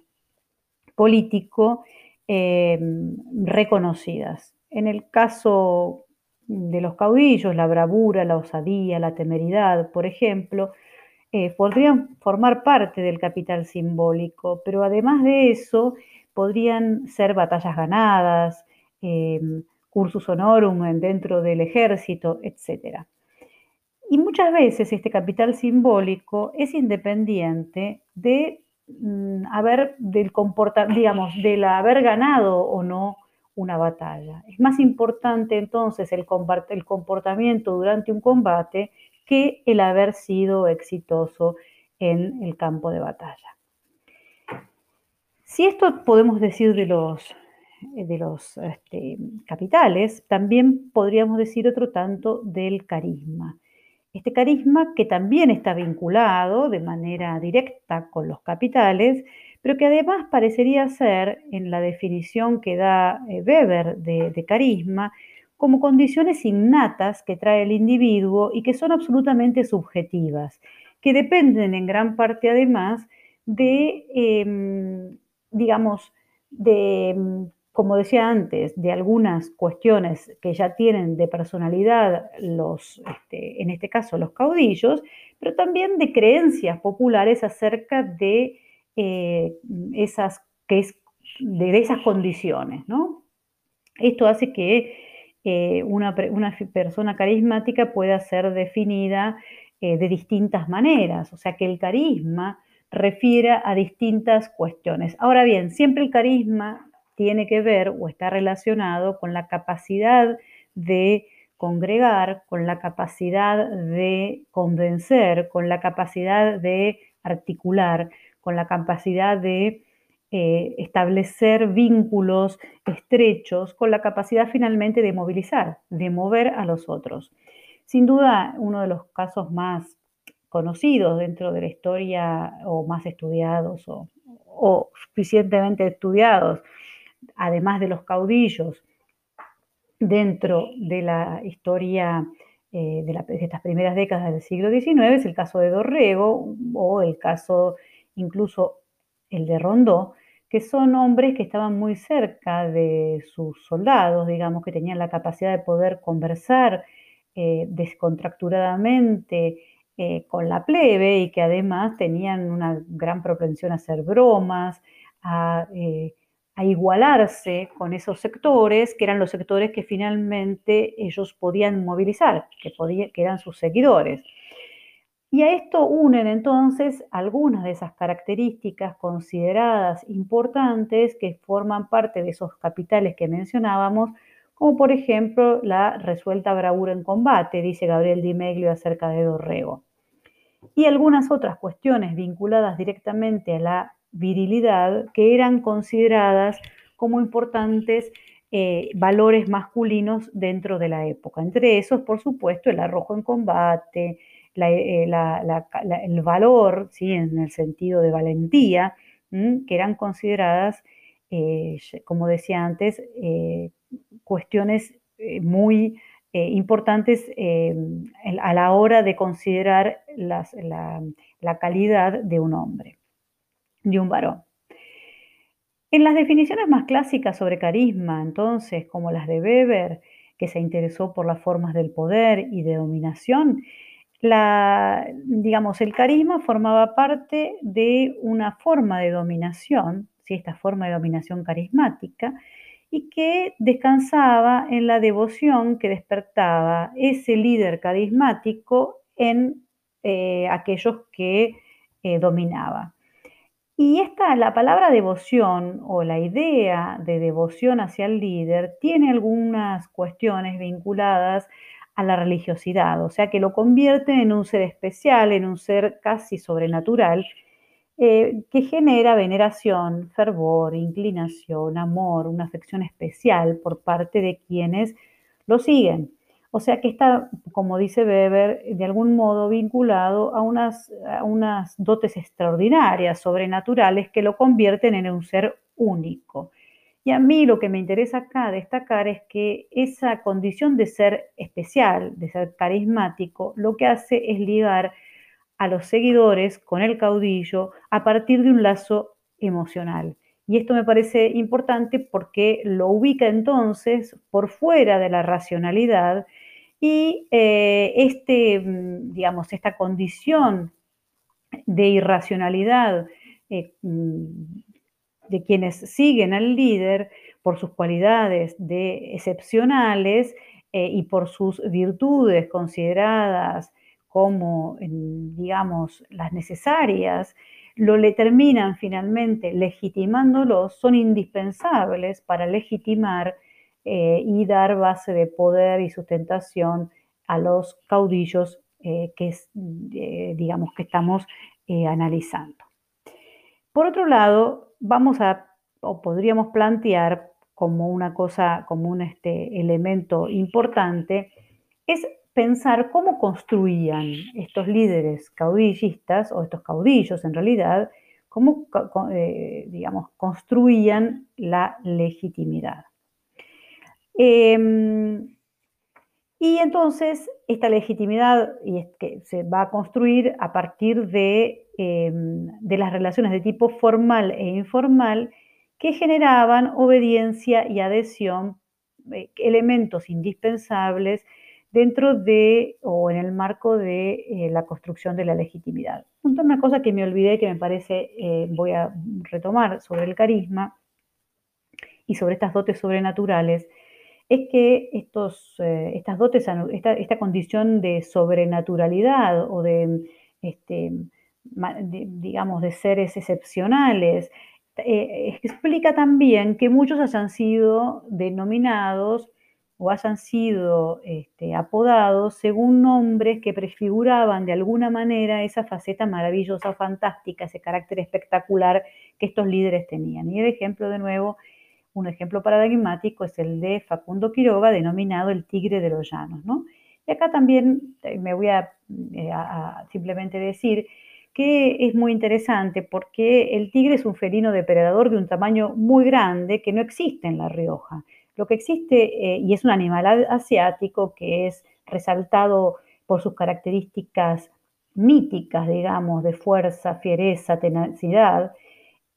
político 0.96 1.84
em, 2.26 3.16
reconocidas. 3.44 4.54
En 4.70 4.86
el 4.86 5.10
caso 5.10 6.06
de 6.46 6.80
los 6.80 6.94
caudillos, 6.96 7.54
la 7.54 7.66
bravura, 7.66 8.24
la 8.24 8.36
osadía, 8.36 8.98
la 8.98 9.14
temeridad, 9.14 9.90
por 9.92 10.06
ejemplo, 10.06 10.72
eh, 11.32 11.54
podrían 11.56 12.16
formar 12.20 12.62
parte 12.62 13.02
del 13.02 13.18
capital 13.18 13.66
simbólico, 13.66 14.62
pero 14.64 14.82
además 14.84 15.22
de 15.24 15.50
eso, 15.50 15.94
podrían 16.34 17.06
ser 17.08 17.34
batallas 17.34 17.76
ganadas, 17.76 18.64
Em, 19.02 19.64
cursus 19.88 20.28
honorum 20.28 21.00
dentro 21.00 21.42
del 21.42 21.62
ejército, 21.62 22.38
etc. 22.42 23.06
Y 24.10 24.18
muchas 24.18 24.52
veces 24.52 24.92
este 24.92 25.10
capital 25.10 25.54
simbólico 25.54 26.52
es 26.54 26.74
independiente 26.74 28.02
de 28.14 28.62
haber, 29.50 29.96
del 29.98 30.32
digamos, 30.94 31.34
del 31.42 31.64
haber 31.64 32.02
ganado 32.02 32.60
o 32.60 32.82
no 32.82 33.16
una 33.54 33.76
batalla. 33.76 34.42
Es 34.48 34.58
más 34.60 34.78
importante 34.78 35.58
entonces 35.58 36.12
el, 36.12 36.26
el 36.70 36.84
comportamiento 36.84 37.72
durante 37.72 38.12
un 38.12 38.20
combate 38.20 38.90
que 39.26 39.62
el 39.66 39.80
haber 39.80 40.14
sido 40.14 40.66
exitoso 40.66 41.56
en 41.98 42.42
el 42.42 42.56
campo 42.56 42.90
de 42.90 43.00
batalla. 43.00 43.56
Si 45.44 45.66
esto 45.66 46.04
podemos 46.04 46.40
decir 46.40 46.74
de 46.74 46.86
los 46.86 47.34
eh, 47.96 48.04
de 48.04 48.18
los 48.18 48.58
este, 48.58 49.16
capitales, 49.46 50.22
también 50.28 50.90
podríamos 50.92 51.38
decir 51.38 51.66
otro 51.66 51.90
tanto 51.90 52.42
del 52.44 52.84
carisma. 52.84 53.56
Este 54.12 54.32
carisma 54.32 54.92
que 54.96 55.04
también 55.04 55.50
está 55.50 55.72
vinculado 55.72 56.68
de 56.68 56.80
manera 56.80 57.38
directa 57.38 58.08
con 58.10 58.26
los 58.26 58.40
capitales, 58.42 59.24
pero 59.62 59.76
que 59.76 59.86
además 59.86 60.26
parecería 60.30 60.88
ser, 60.88 61.44
en 61.52 61.70
la 61.70 61.80
definición 61.80 62.60
que 62.60 62.76
da 62.76 63.20
eh, 63.28 63.42
Weber 63.46 63.98
de, 63.98 64.44
carisma, 64.48 65.12
como 65.56 65.78
condiciones 65.78 66.44
innatas 66.44 67.22
que 67.22 67.36
trae 67.36 67.62
el 67.62 67.72
individuo 67.72 68.50
y 68.52 68.62
que 68.62 68.74
son 68.74 68.90
absolutamente 68.92 69.64
subjetivas, 69.64 70.60
que 71.00 71.12
dependen 71.12 71.74
en 71.74 71.86
gran 71.86 72.16
parte 72.16 72.50
además 72.50 73.06
de, 73.46 74.06
em, 74.14 75.18
digamos, 75.50 76.12
de 76.50 77.10
em, 77.10 77.50
como 77.72 77.96
decía 77.96 78.28
antes, 78.28 78.72
de 78.80 78.90
algunas 78.90 79.50
cuestiones 79.50 80.36
que 80.42 80.52
ya 80.54 80.74
tienen 80.74 81.16
de 81.16 81.28
personalidad 81.28 82.30
los, 82.40 83.00
este, 83.10 83.62
en 83.62 83.70
este 83.70 83.88
caso, 83.88 84.18
los 84.18 84.32
caudillos, 84.32 85.02
pero 85.38 85.54
también 85.54 85.98
de 85.98 86.12
creencias 86.12 86.80
populares 86.80 87.44
acerca 87.44 88.02
de, 88.02 88.60
eh, 88.96 89.54
esas, 89.94 90.42
que 90.66 90.80
es, 90.80 90.94
de 91.38 91.78
esas 91.78 92.00
condiciones. 92.02 92.86
¿no? 92.88 93.22
Esto 93.98 94.26
hace 94.26 94.52
que 94.52 94.96
eh, 95.44 95.82
una, 95.84 96.14
persona 96.72 97.16
carismática 97.16 97.92
pueda 97.92 98.18
ser 98.20 98.52
definida 98.52 99.38
eh, 99.80 99.96
de 99.96 100.08
distintas 100.08 100.68
maneras, 100.68 101.32
o 101.32 101.38
sea 101.38 101.56
que 101.56 101.64
el 101.64 101.78
carisma 101.78 102.58
refiere 102.90 103.50
a 103.50 103.74
distintas 103.74 104.50
cuestiones. 104.50 105.16
Ahora 105.18 105.44
bien, 105.44 105.70
siempre 105.70 106.02
el 106.02 106.10
carisma 106.10 106.89
tiene 107.20 107.46
que 107.46 107.60
ver 107.60 107.90
o 107.90 108.08
está 108.08 108.30
relacionado 108.30 109.18
con 109.18 109.34
la 109.34 109.46
capacidad 109.46 110.38
de 110.74 111.26
congregar, 111.58 112.44
con 112.48 112.66
la 112.66 112.78
capacidad 112.78 113.68
de 113.68 114.44
convencer, 114.50 115.50
con 115.50 115.68
la 115.68 115.80
capacidad 115.80 116.58
de 116.58 116.98
articular, 117.22 118.08
con 118.40 118.56
la 118.56 118.66
capacidad 118.66 119.36
de 119.36 119.84
eh, 120.30 120.74
establecer 120.78 121.66
vínculos 121.66 122.58
estrechos, 122.86 123.74
con 123.74 123.90
la 123.90 124.00
capacidad 124.00 124.48
finalmente 124.48 125.02
de 125.02 125.12
movilizar, 125.12 125.76
de 125.90 126.08
mover 126.08 126.48
a 126.48 126.64
los 126.64 126.88
otros. 126.88 127.30
Sin 127.84 128.06
duda, 128.06 128.54
uno 128.56 128.80
de 128.80 128.86
los 128.86 129.04
casos 129.12 129.50
más 129.52 129.98
conocidos 130.48 131.18
dentro 131.18 131.52
de 131.52 131.60
la 131.60 131.66
historia 131.66 132.54
o 132.64 132.86
más 132.86 133.04
estudiados 133.04 133.84
o 133.86 134.90
suficientemente 134.94 135.86
estudiados 135.86 136.60
además 137.36 137.80
de 137.80 137.88
los 137.88 138.02
caudillos, 138.04 138.82
dentro 140.00 140.70
de 140.76 141.02
la 141.02 141.42
historia 141.44 142.26
eh, 142.72 143.02
de, 143.04 143.24
estas 143.36 143.60
primeras 143.60 143.94
décadas 143.94 144.32
del 144.32 144.42
siglo 144.42 144.70
XIX, 144.70 145.14
es 145.14 145.26
el 145.26 145.34
caso 145.34 145.58
de 145.58 145.70
Dorrego 145.70 146.56
o 146.74 147.02
el 147.02 147.18
caso 147.18 147.76
incluso 148.16 148.78
el 149.28 149.46
de 149.46 149.58
Rondó, 149.58 150.14
que 150.48 150.60
son 150.60 150.94
hombres 150.94 151.36
que 151.36 151.44
estaban 151.44 151.78
muy 151.78 151.94
cerca 151.94 152.68
de 152.68 153.22
sus 153.34 153.64
soldados, 153.66 154.26
digamos, 154.26 154.64
que 154.64 154.72
tenían 154.72 154.98
la 154.98 155.08
capacidad 155.08 155.52
de 155.52 155.62
poder 155.62 156.00
conversar 156.00 156.84
eh, 157.34 157.66
descontracturadamente 157.68 159.62
eh, 159.96 160.24
con 160.26 160.48
la 160.48 160.64
plebe 160.64 161.18
y 161.20 161.30
que 161.30 161.42
además 161.42 161.96
tenían 161.96 162.50
una 162.50 162.82
gran 162.88 163.22
propensión 163.22 163.70
a 163.70 163.76
hacer 163.76 164.02
bromas, 164.02 164.82
a 165.22 165.68
a 166.60 166.64
igualarse 166.64 167.70
con 167.78 167.94
esos 167.94 168.20
sectores, 168.20 168.94
que 168.94 169.04
eran 169.04 169.18
los 169.18 169.30
sectores 169.30 169.72
que 169.72 169.82
finalmente 169.82 170.94
ellos 171.02 171.32
podían 171.32 171.86
movilizar, 171.86 172.48
que, 172.60 172.70
que 173.14 173.22
eran 173.22 173.38
sus 173.38 173.56
seguidores. 173.56 174.22
Y 175.30 175.40
a 175.40 175.54
esto 175.54 175.86
unen 175.86 176.26
entonces 176.26 177.02
algunas 177.12 177.64
de 177.64 177.70
esas 177.70 177.94
características 177.94 178.94
consideradas 178.98 180.04
importantes 180.06 181.16
que 181.18 181.40
forman 181.46 181.88
parte 181.88 182.22
de 182.22 182.28
esos 182.28 182.54
capitales 182.58 183.16
que 183.16 183.26
mencionábamos, 183.26 184.10
como 184.52 184.76
por 184.76 184.92
ejemplo 184.92 185.62
la 185.62 185.96
resuelta 185.96 186.52
bravura 186.52 186.92
en 186.92 187.04
combate, 187.04 187.62
dice 187.62 187.86
Gabriel 187.86 188.20
Di 188.20 188.34
Meglio 188.34 188.70
acerca 188.70 189.08
de 189.08 189.24
Dorrego. 189.24 189.84
Y 190.74 190.84
algunas 190.84 191.30
otras 191.30 191.56
cuestiones 191.56 192.14
vinculadas 192.14 192.76
directamente 192.76 193.56
a 193.56 193.60
la 193.60 193.94
virilidad 194.12 195.06
que 195.12 195.34
eran 195.34 195.60
consideradas 195.60 196.58
como 196.96 197.20
importantes 197.20 198.12
eh, 198.52 198.90
valores 198.94 199.48
masculinos 199.48 200.28
dentro 200.32 200.78
de 200.78 200.88
la 200.88 201.06
época. 201.06 201.40
Entre 201.40 201.78
esos, 201.78 202.00
por 202.02 202.20
supuesto, 202.20 202.68
el 202.68 202.80
arrojo 202.80 203.14
en 203.14 203.22
combate, 203.22 204.18
eh, 204.56 205.04
el 205.04 206.22
valor, 206.22 206.88
¿sí? 206.90 207.12
en 207.12 207.38
el 207.38 207.50
sentido 207.52 208.02
de 208.02 208.10
valentía, 208.10 208.94
que 209.30 209.74
eran 209.74 209.94
consideradas 209.94 210.82
como 212.04 212.26
decía 212.26 212.64
antes, 212.64 213.00
cuestiones 214.24 214.92
muy 215.40 216.00
importantes 216.32 217.30
a 218.42 218.52
la 218.52 218.72
hora 218.72 219.04
de 219.04 219.14
considerar 219.14 220.02
la 220.16 221.58
calidad 221.60 222.20
de 222.24 222.40
un 222.40 222.54
hombre, 222.54 222.98
de 223.82 224.00
un 224.00 224.08
varón. 224.08 224.42
En 225.90 226.04
las 226.04 226.14
definiciones 226.14 226.68
más 226.68 226.84
clásicas 226.84 227.36
sobre 227.36 227.58
carisma, 227.58 228.22
entonces, 228.22 228.86
como 228.86 229.10
las 229.10 229.26
de 229.26 229.40
Weber, 229.40 230.00
que 230.38 230.46
se 230.46 230.60
interesó 230.60 231.12
por 231.12 231.26
las 231.26 231.40
formas 231.40 231.74
del 231.74 231.90
poder 231.90 232.46
y 232.50 232.62
de 232.62 232.76
dominación, 232.76 233.62
la, 234.20 235.06
digamos, 235.24 235.80
el 235.80 235.92
carisma 235.92 236.40
formaba 236.40 236.94
parte 236.94 237.56
de 237.62 238.16
una 238.22 238.52
forma 238.52 239.00
de 239.00 239.10
dominación, 239.10 240.08
¿sí? 240.24 240.34
esta 240.34 240.54
forma 240.54 240.86
de 240.86 240.92
dominación 240.92 241.42
carismática, 241.42 242.34
y 242.90 243.08
que 243.08 243.54
descansaba 243.58 244.66
en 244.70 244.86
la 244.86 245.00
devoción 245.00 245.78
que 245.78 245.88
despertaba 245.88 246.92
ese 246.96 247.36
líder 247.36 247.80
carismático 247.80 248.98
en 249.16 249.62
eh, 250.02 250.48
aquellos 250.48 251.02
que 251.12 251.56
eh, 252.02 252.18
dominaba. 252.18 252.94
Y 253.82 253.98
esta, 253.98 254.36
la 254.36 254.52
palabra 254.52 254.90
devoción 254.90 255.80
o 255.86 256.04
la 256.04 256.18
idea 256.18 257.00
de 257.02 257.18
devoción 257.18 257.80
hacia 257.80 258.04
el 258.04 258.20
líder 258.20 258.76
tiene 258.78 259.10
algunas 259.10 259.88
cuestiones 259.88 260.58
vinculadas 260.58 261.48
a 261.94 262.04
la 262.04 262.14
religiosidad, 262.16 263.02
o 263.02 263.08
sea 263.08 263.30
que 263.30 263.40
lo 263.40 263.54
convierte 263.54 264.12
en 264.12 264.32
un 264.32 264.44
ser 264.44 264.60
especial, 264.60 265.32
en 265.32 265.46
un 265.46 265.56
ser 265.56 265.98
casi 266.02 266.36
sobrenatural, 266.36 267.24
eh, 267.96 268.42
que 268.50 268.60
genera 268.60 269.14
veneración, 269.14 270.10
fervor, 270.10 270.74
inclinación, 270.74 271.78
amor, 271.78 272.26
una 272.26 272.44
afección 272.44 272.82
especial 272.82 273.60
por 273.62 273.80
parte 273.80 274.20
de 274.20 274.40
quienes 274.46 274.94
lo 275.46 275.58
siguen. 275.58 276.10
O 276.52 276.58
sea 276.58 276.80
que 276.80 276.88
está, 276.88 277.30
como 277.52 277.78
dice 277.78 278.04
Weber, 278.04 278.62
de 278.64 278.84
algún 278.84 279.14
modo 279.14 279.48
vinculado 279.48 280.34
a 280.34 280.42
unas, 280.42 280.92
unas 281.22 281.74
dotes 281.78 282.16
extraordinarias, 282.16 283.20
sobrenaturales, 283.20 284.10
que 284.10 284.22
lo 284.22 284.36
convierten 284.36 284.94
en 284.94 285.10
un 285.10 285.22
ser 285.22 285.58
único. 285.76 286.50
Y 287.04 287.12
a 287.12 287.18
mí 287.18 287.46
lo 287.46 287.58
que 287.58 287.68
me 287.68 287.78
interesa 287.78 288.18
acá 288.18 288.50
destacar 288.50 289.08
es 289.08 289.22
que 289.28 289.68
esa 289.70 290.22
condición 290.22 290.76
de 290.76 290.86
ser 290.86 291.30
especial, 291.36 292.12
de 292.16 292.28
ser 292.28 292.54
carismático, 292.56 293.54
lo 293.56 293.76
que 293.76 293.86
hace 293.86 294.30
es 294.30 294.40
ligar 294.40 294.92
a 295.56 295.68
los 295.68 295.86
seguidores 295.86 296.58
con 296.58 296.82
el 296.82 296.98
caudillo 296.98 297.70
a 297.90 298.02
partir 298.02 298.42
de 298.42 298.50
un 298.50 298.62
lazo 298.62 299.14
emocional. 299.38 300.16
Y 300.46 300.56
esto 300.56 300.74
me 300.74 300.84
parece 300.84 301.28
importante 301.28 302.00
porque 302.00 302.60
lo 302.64 302.88
ubica 302.88 303.28
entonces 303.28 304.18
por 304.30 304.48
fuera 304.48 304.98
de 304.98 305.08
la 305.08 305.22
racionalidad 305.22 306.26
y 306.80 307.28
eh, 307.30 307.92
este, 307.96 308.58
mm, 308.58 309.12
digamos, 309.12 309.52
esta 309.52 309.76
condición 309.76 310.72
de 311.66 311.88
irracionalidad 311.88 313.06
eh, 313.50 313.74
mm, 313.82 314.26
de 315.28 315.44
quienes 315.44 315.76
siguen 315.76 316.34
al 316.34 316.56
líder 316.56 317.10
por 317.42 317.58
sus 317.58 317.70
cualidades 317.70 318.56
de 318.58 319.14
excepcionales 319.14 320.34
eh, 320.72 320.86
y 320.86 321.02
por 321.02 321.28
sus 321.28 321.62
virtudes 321.70 322.48
consideradas 322.48 323.72
como, 324.08 324.76
digamos, 324.80 326.04
las 326.10 326.32
necesarias, 326.32 327.36
lo 327.76 327.96
le 327.96 328.12
terminan 328.12 328.76
finalmente 328.76 329.52
legitimándolos, 329.52 330.74
son 330.80 330.96
indispensables 330.96 332.20
para 332.20 332.46
legitimar 332.46 333.36
eh, 333.84 334.22
y 334.24 334.44
dar 334.44 334.76
base 334.76 335.14
de 335.14 335.26
poder 335.26 335.80
y 335.80 335.88
sustentación 335.88 336.90
a 337.26 337.38
los 337.38 337.78
caudillos 337.86 338.58
eh, 338.80 339.12
que, 339.16 339.34
eh, 339.94 340.34
digamos, 340.36 340.74
que 340.74 340.82
estamos 340.82 341.26
analizando. 341.86 342.64
Por 343.72 343.86
otro 343.86 344.04
lado, 344.04 344.72
vamos 344.80 345.20
a, 345.20 345.46
o 345.80 346.02
podríamos 346.02 346.48
plantear 346.48 347.30
como 347.54 347.90
una 347.90 348.12
cosa, 348.12 348.64
como 348.66 348.88
un 348.88 349.02
este, 349.02 349.60
elemento 349.60 350.28
importante, 350.28 351.30
es 351.86 352.04
pensar 352.32 352.90
cómo 352.90 353.20
construían 353.20 354.12
estos 354.34 354.66
líderes 354.66 355.30
caudillistas, 355.30 356.32
o 356.32 356.42
estos 356.42 356.62
caudillos 356.62 357.24
en 357.24 357.34
realidad, 357.34 357.88
cómo, 358.28 358.66
digamos, 359.68 360.10
construían 360.16 361.28
la 361.36 361.76
legitimidad. 361.84 362.89
Em, 364.22 365.34
y 366.38 366.58
entonces 366.58 367.30
esta 367.48 367.70
legitimidad 367.70 368.52
y 368.62 368.84
que 368.98 369.22
se 369.24 369.44
va 369.44 369.62
a 369.62 369.70
construir 369.70 370.34
a 370.40 370.52
partir 370.52 371.06
de, 371.06 371.66
em, 371.78 372.48
de, 372.60 372.76
las 372.76 372.92
relaciones 372.92 373.32
de 373.32 373.40
tipo 373.40 373.70
formal 373.70 374.32
e 374.32 374.44
informal 374.44 375.30
que 375.78 375.94
generaban 375.94 376.66
obediencia 376.76 377.66
y 377.66 377.80
adhesión, 377.80 378.58
eh, 379.10 379.30
elementos 379.36 380.10
indispensables 380.10 381.24
dentro 381.72 382.14
de 382.14 382.76
o 382.82 383.10
en 383.10 383.16
el 383.16 383.32
marco 383.32 383.78
de 383.78 384.26
eh, 384.28 384.50
la 384.50 384.66
construcción 384.66 385.16
de 385.16 385.24
la 385.24 385.34
legitimidad. 385.34 386.04
Una 386.22 386.60
cosa 386.60 386.82
que 386.82 386.92
me 386.92 387.04
olvidé 387.04 387.38
que 387.38 387.48
me 387.48 387.56
parece, 387.56 388.10
eh, 388.18 388.48
voy 388.50 388.72
a 388.72 388.92
retomar 389.30 389.80
sobre 389.80 390.04
el 390.04 390.14
carisma 390.14 390.76
y 392.06 392.16
sobre 392.16 392.34
estas 392.34 392.52
dotes 392.52 392.78
sobrenaturales, 392.78 393.66
es 394.30 394.48
que 394.48 394.90
estos, 394.92 395.56
eh, 395.58 395.92
estas 395.96 396.16
dotes, 396.16 396.46
esta, 396.70 397.18
condición 397.18 397.80
de 397.80 398.00
sobrenaturalidad 398.02 399.50
o 399.50 399.62
de, 399.62 400.04
este, 400.40 400.92
digamos, 401.42 402.62
de 402.62 402.70
seres 402.70 403.16
excepcionales, 403.16 404.30
eh, 404.76 405.40
explica 405.42 405.96
también 405.96 406.56
que 406.56 406.68
muchos 406.68 407.00
hayan 407.00 407.28
sido 407.28 408.04
denominados 408.08 409.28
o 409.78 409.90
hayan 409.90 410.16
sido 410.16 411.00
este, 411.04 411.56
apodados 411.56 412.34
según 412.34 412.82
nombres 412.82 413.40
que 413.42 413.52
prefiguraban 413.52 414.46
de 414.46 414.52
alguna 414.52 414.90
manera 414.90 415.42
esa 415.42 415.64
faceta 415.64 416.06
maravillosa, 416.06 416.72
fantástica, 416.74 417.46
ese 417.46 417.60
carácter 417.60 417.98
espectacular 417.98 418.84
que 419.18 419.26
estos 419.26 419.48
líderes 419.48 419.88
tenían. 419.88 420.30
Y 420.30 420.38
el 420.38 420.46
ejemplo 420.46 420.88
de 420.88 421.00
nuevo 421.00 421.36
un 421.94 422.06
ejemplo 422.06 422.42
paradigmático 422.42 423.24
es 423.24 423.38
el 423.38 423.60
de 423.60 423.80
Facundo 423.80 424.32
Quiroga, 424.32 424.70
denominado 424.70 425.30
el 425.30 425.44
tigre 425.44 425.80
de 425.80 425.90
los 425.90 426.10
llanos. 426.10 426.44
¿no? 426.44 426.64
Y 427.06 427.12
acá 427.12 427.30
también 427.30 427.96
eh, 428.02 428.18
me 428.18 428.34
voy 428.34 428.48
a, 428.48 428.70
eh, 429.14 429.30
a, 429.32 429.86
simplemente 429.90 430.38
decir 430.38 430.86
que 431.32 431.86
es 431.86 431.94
muy 431.94 432.12
interesante 432.12 432.82
porque 432.82 433.56
el 433.56 433.70
tigre 433.70 433.94
es 433.94 434.04
un 434.04 434.14
felino 434.14 434.52
depredador 434.52 435.10
de 435.10 435.16
un 435.16 435.28
tamaño 435.28 435.70
muy 435.76 436.04
grande 436.04 436.60
que 436.62 436.72
no 436.72 436.80
existe 436.80 437.28
en 437.28 437.38
La 437.38 437.48
Rioja. 437.48 438.04
Lo 438.36 438.46
que 438.46 438.54
existe, 438.54 439.34
eh, 439.34 439.38
y 439.38 439.52
es 439.52 439.64
un 439.64 439.70
animal 439.70 440.26
asiático 440.28 441.14
que 441.14 441.46
es 441.46 441.64
resaltado 441.86 442.76
por 443.06 443.20
sus 443.20 443.34
características 443.34 444.50
míticas, 444.94 445.68
digamos, 445.68 446.22
de 446.22 446.32
fuerza, 446.32 446.96
fiereza, 446.96 447.58
tenacidad, 447.58 448.52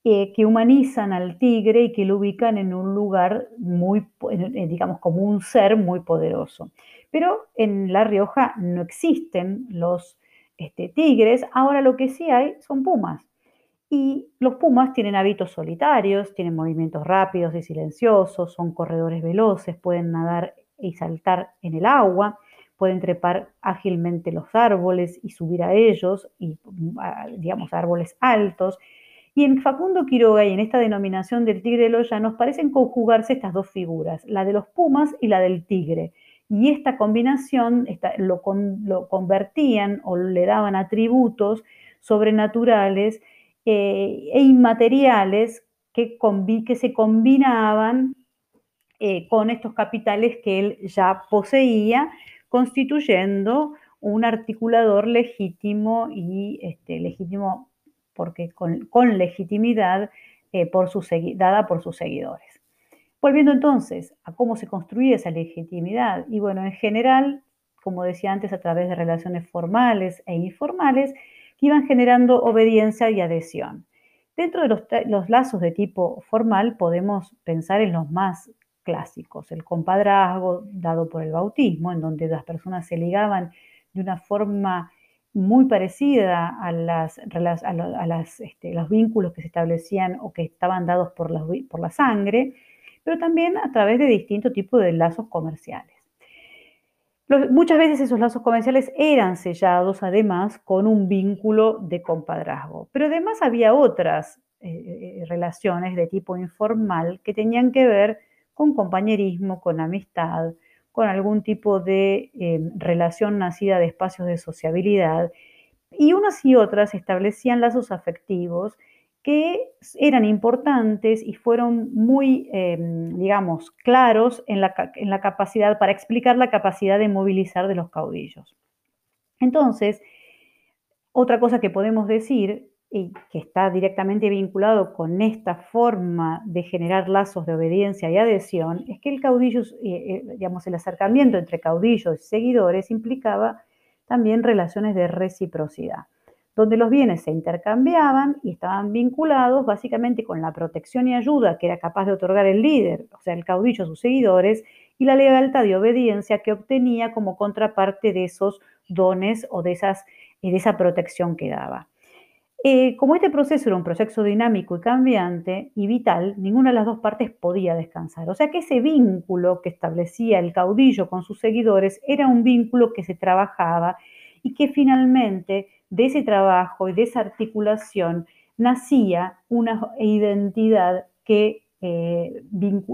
eh, 0.06 0.34
que 0.34 0.46
humanizan 0.46 1.14
al 1.14 1.38
tigre 1.38 1.84
y 1.84 1.94
que 1.94 2.04
lo 2.04 2.18
ubican 2.18 2.58
en 2.58 2.74
un 2.74 2.94
lugar 2.94 3.48
muy, 3.58 4.06
digamos, 4.52 5.00
como 5.00 5.22
un 5.22 5.40
ser 5.42 5.78
muy 5.78 6.02
poderoso. 6.02 6.72
Pero 7.10 7.48
en 7.56 7.94
La 7.94 8.04
Rioja 8.04 8.54
no 8.58 8.82
existen 8.82 9.66
los 9.70 10.18
este, 10.58 10.90
tigres, 10.90 11.46
ahora 11.54 11.82
lo 11.82 11.96
que 11.96 12.10
sí 12.10 12.30
hay 12.30 12.56
son 12.60 12.84
pumas. 12.84 13.26
Y 13.90 14.28
los 14.40 14.56
pumas 14.56 14.92
tienen 14.94 15.16
hábitos 15.16 15.52
solitarios, 15.52 16.34
tienen 16.34 16.56
movimientos 16.56 17.06
rápidos 17.06 17.54
y 17.56 17.62
silenciosos, 17.62 18.54
son 18.54 18.74
corredores 18.74 19.22
veloces, 19.22 19.78
pueden 19.78 20.12
nadar 20.12 20.56
y 20.80 20.94
saltar 20.96 21.52
en 21.62 21.76
el 21.76 21.86
agua, 21.86 22.40
pueden 22.76 23.00
trepar 23.00 23.50
ágilmente 23.62 24.32
los 24.32 24.54
árboles 24.54 25.20
y 25.24 25.30
subir 25.30 25.64
a 25.64 25.74
ellos, 25.74 26.30
y 26.40 26.58
digamos, 27.38 27.72
árboles 27.72 28.18
altos, 28.20 28.80
y 29.36 29.46
en 29.46 29.62
Facundo 29.62 30.06
Quiroga 30.06 30.46
y 30.46 30.52
en 30.52 30.60
esta 30.60 30.78
denominación 30.78 31.46
del 31.46 31.62
tigre 31.62 31.84
de 31.84 31.90
los 31.90 32.10
llanos 32.10 32.36
parecen 32.36 32.70
conjugarse 32.70 33.34
estas 33.34 33.54
dos 33.54 33.70
figuras, 33.70 34.24
la 34.26 34.46
de 34.46 34.54
los 34.54 34.68
pumas 34.68 35.16
y 35.22 35.28
la 35.28 35.40
del 35.40 35.66
tigre. 35.66 36.14
Y 36.50 36.70
esta 36.70 36.98
combinación 36.98 37.88
lo, 38.18 38.42
convertían 39.10 40.02
o 40.04 40.18
le 40.18 40.46
daban 40.46 40.76
atributos 40.76 41.64
sobrenaturales 42.00 43.22
eh, 43.66 44.30
e 44.34 44.42
inmateriales 44.42 45.64
que, 45.94 46.18
se 46.76 46.94
combinaban 46.94 48.16
eh, 49.00 49.28
con 49.30 49.50
estos 49.50 49.74
capitales 49.74 50.38
que 50.44 50.60
él 50.60 50.78
ya 50.84 51.24
poseía, 51.30 52.12
constituyendo 52.50 53.74
un 54.00 54.26
articulador 54.26 55.08
legítimo 55.08 56.10
y 56.12 56.60
este, 56.62 57.00
legítimo 57.00 57.73
porque 58.14 58.52
con, 58.52 59.18
legitimidad 59.18 60.10
eh, 60.52 60.66
por 60.66 60.90
dada 61.36 61.68
por 61.68 61.82
sus 61.82 61.98
seguidores. 61.98 62.62
Volviendo 63.22 63.52
entonces 63.52 64.14
a 64.24 64.34
cómo 64.34 64.56
se 64.56 64.68
construía 64.68 65.16
esa 65.16 65.32
legitimidad, 65.32 66.26
y 66.30 66.40
bueno, 66.40 66.66
en 66.66 66.74
general, 66.74 67.44
como 67.82 68.04
decía 68.04 68.32
antes, 68.32 68.54
a 68.54 68.60
través 68.60 68.90
de 68.90 68.96
relaciones 68.96 69.50
formales 69.50 70.22
e 70.26 70.36
informales 70.36 71.14
que 71.58 71.68
iban 71.68 71.88
generando 71.88 72.42
obediencia 72.42 73.10
y 73.10 73.22
adhesión. 73.22 73.86
Dentro 74.36 74.62
de 74.62 74.68
los, 74.68 74.84
los 75.06 75.30
lazos 75.30 75.62
de 75.62 75.72
tipo 75.72 76.22
formal 76.30 76.76
podemos 76.78 77.36
pensar 77.44 77.82
en 77.82 77.94
los 77.94 78.10
más 78.10 78.52
clásicos, 78.84 79.52
el 79.52 79.64
compadrazgo 79.64 80.64
dado 80.66 81.08
por 81.08 81.24
el 81.24 81.32
bautismo, 81.32 81.92
en 81.92 82.02
donde 82.02 82.28
las 82.28 82.44
personas 82.44 82.88
se 82.88 82.98
ligaban 82.98 83.52
de 83.94 84.02
una 84.02 84.18
forma 84.18 84.92
muy 85.34 85.66
parecida 85.66 86.48
a, 86.62 86.72
las, 86.72 87.20
este, 88.40 88.74
los 88.74 88.88
vínculos 88.90 89.34
que 89.34 89.42
se 89.42 89.48
establecían 89.48 90.18
o 90.22 90.32
que 90.32 90.44
estaban 90.44 90.86
dados 90.86 91.12
por 91.14 91.32
la, 91.32 91.44
por 91.70 91.80
la 91.80 91.90
sangre, 91.90 92.54
pero 93.04 93.18
también 93.18 93.58
a 93.58 93.72
través 93.72 94.00
de 94.00 94.06
distintos 94.06 94.54
tipos 94.54 94.82
de 94.82 94.94
lazos 94.94 95.28
comerciales. 95.30 95.96
muchas 97.50 97.78
veces 97.78 98.00
esos 98.00 98.20
lazos 98.20 98.44
comerciales 98.44 98.92
eran 98.96 99.38
sellados 99.38 100.04
además 100.04 100.60
con 100.60 100.86
un 100.86 101.10
vínculo 101.10 101.80
de 101.80 102.02
compadrazgo, 102.02 102.90
pero 102.92 103.08
además 103.08 103.42
había 103.42 103.74
otras 103.74 104.40
eh, 104.62 105.20
eh, 105.22 105.26
relaciones 105.28 105.96
de 105.96 106.08
tipo 106.08 106.38
informal 106.38 107.20
que 107.24 107.34
tenían 107.34 107.72
que 107.72 107.88
ver 107.88 108.20
con 108.54 108.76
compañerismo, 108.76 109.60
con 109.60 109.80
amistad, 109.80 110.54
con 110.94 111.10
algún 111.10 111.42
tipo 111.42 111.80
de 111.80 112.32
eh, 112.40 112.62
relación 112.76 113.40
nacida 113.40 113.80
de 113.80 113.88
espacios 113.88 114.28
de 114.28 114.38
sociabilidad. 114.38 115.32
Y 115.92 116.14
unas 116.14 116.46
y 116.46 116.56
otras 116.56 116.94
establecían 116.94 117.60
lazos 117.60 117.92
afectivos 117.92 118.78
que 119.24 119.72
eran 119.96 120.24
importantes 120.24 121.24
y 121.24 121.34
fueron 121.34 121.94
muy, 121.96 122.48
eh, 122.54 122.78
digamos, 122.80 123.72
claros 123.72 124.44
en 124.48 124.62
la, 124.62 124.92
en 124.96 125.10
la 125.10 125.20
capacidad, 125.20 125.80
para 125.80 125.92
explicar 125.92 126.38
la 126.38 126.52
capacidad 126.52 127.00
de 127.00 127.08
movilizar 127.08 127.68
de 127.68 127.76
los 127.76 127.90
caudillos. 127.90 128.56
Entonces, 129.40 130.02
otra 131.12 131.40
cosa 131.40 131.60
que 131.60 131.72
podemos 131.72 132.08
decir 132.08 132.70
y 132.96 133.12
que 133.32 133.40
está 133.40 133.72
directamente 133.72 134.30
vinculado 134.30 134.94
con 134.94 135.24
esta 135.24 135.56
forma 135.56 136.44
de 136.46 136.62
generar 136.62 137.10
lazos 137.10 137.44
de 137.48 137.56
obediencia 137.56 138.12
y 138.12 138.20
adhesión, 138.20 138.86
es 138.88 139.02
que 139.02 139.10
el 139.10 139.20
caudillo, 139.20 139.62
eh, 139.62 139.66
eh, 139.84 140.24
digamos, 140.34 140.68
el 140.68 140.76
acercamiento 140.76 141.40
entre 141.40 141.60
caudillos 141.60 142.20
y 142.20 142.24
seguidores 142.24 142.92
implicaba 142.92 143.64
también 144.06 144.44
relaciones 144.44 144.94
de 144.94 145.08
reciprocidad, 145.08 146.04
donde 146.56 146.78
los 146.78 146.92
bienes 146.92 147.24
se 147.24 147.32
intercambiaban 147.32 148.38
y 148.44 148.52
estaban 148.52 148.94
vinculados 148.94 149.66
básicamente 149.66 150.24
con 150.24 150.44
la 150.44 150.54
protección 150.54 151.08
y 151.08 151.16
ayuda 151.16 151.58
que 151.58 151.66
era 151.66 151.80
capaz 151.80 152.06
de 152.06 152.12
otorgar 152.12 152.46
el 152.46 152.62
líder, 152.62 153.08
o 153.12 153.20
sea, 153.22 153.34
el 153.34 153.44
caudillo 153.44 153.86
a 153.86 153.88
sus 153.88 154.02
seguidores, 154.02 154.64
y 155.00 155.06
la 155.06 155.16
lealtad 155.16 155.64
y 155.64 155.74
obediencia 155.74 156.44
que 156.44 156.52
obtenía 156.52 157.12
como 157.12 157.38
contraparte 157.38 158.14
de 158.14 158.26
esos 158.26 158.62
dones 158.88 159.48
o 159.50 159.64
de, 159.64 159.80
de 160.44 160.56
esa 160.56 160.78
protección 160.78 161.36
que 161.36 161.50
daba. 161.50 161.88
Eh, 162.66 162.96
como 162.96 163.16
este 163.16 163.30
proceso 163.30 163.68
era 163.68 163.76
un 163.76 163.84
proceso 163.84 164.24
dinámico 164.24 164.78
y 164.78 164.80
cambiante 164.80 165.74
y 165.76 165.86
vital, 165.86 166.36
ninguna 166.38 166.70
de 166.70 166.76
las 166.76 166.86
dos 166.86 167.00
partes 167.00 167.30
podía 167.30 167.76
descansar. 167.76 168.30
O 168.30 168.36
sea 168.36 168.52
que 168.52 168.60
ese 168.60 168.80
vínculo 168.80 169.60
que 169.62 169.68
establecía 169.68 170.40
el 170.40 170.54
caudillo 170.54 171.10
con 171.10 171.24
sus 171.24 171.42
seguidores 171.42 172.00
era 172.08 172.26
un 172.28 172.44
vínculo 172.44 172.94
que 172.94 173.04
se 173.04 173.16
trabajaba 173.16 173.98
y 174.44 174.54
que 174.54 174.70
finalmente 174.70 175.68
de 175.90 176.06
ese 176.06 176.24
trabajo 176.24 176.88
y 176.88 176.94
de 176.94 177.04
esa 177.04 177.20
articulación 177.20 178.28
nacía 178.56 179.40
una 179.50 179.90
identidad 180.00 181.08
que, 181.26 181.64
eh, 181.82 182.44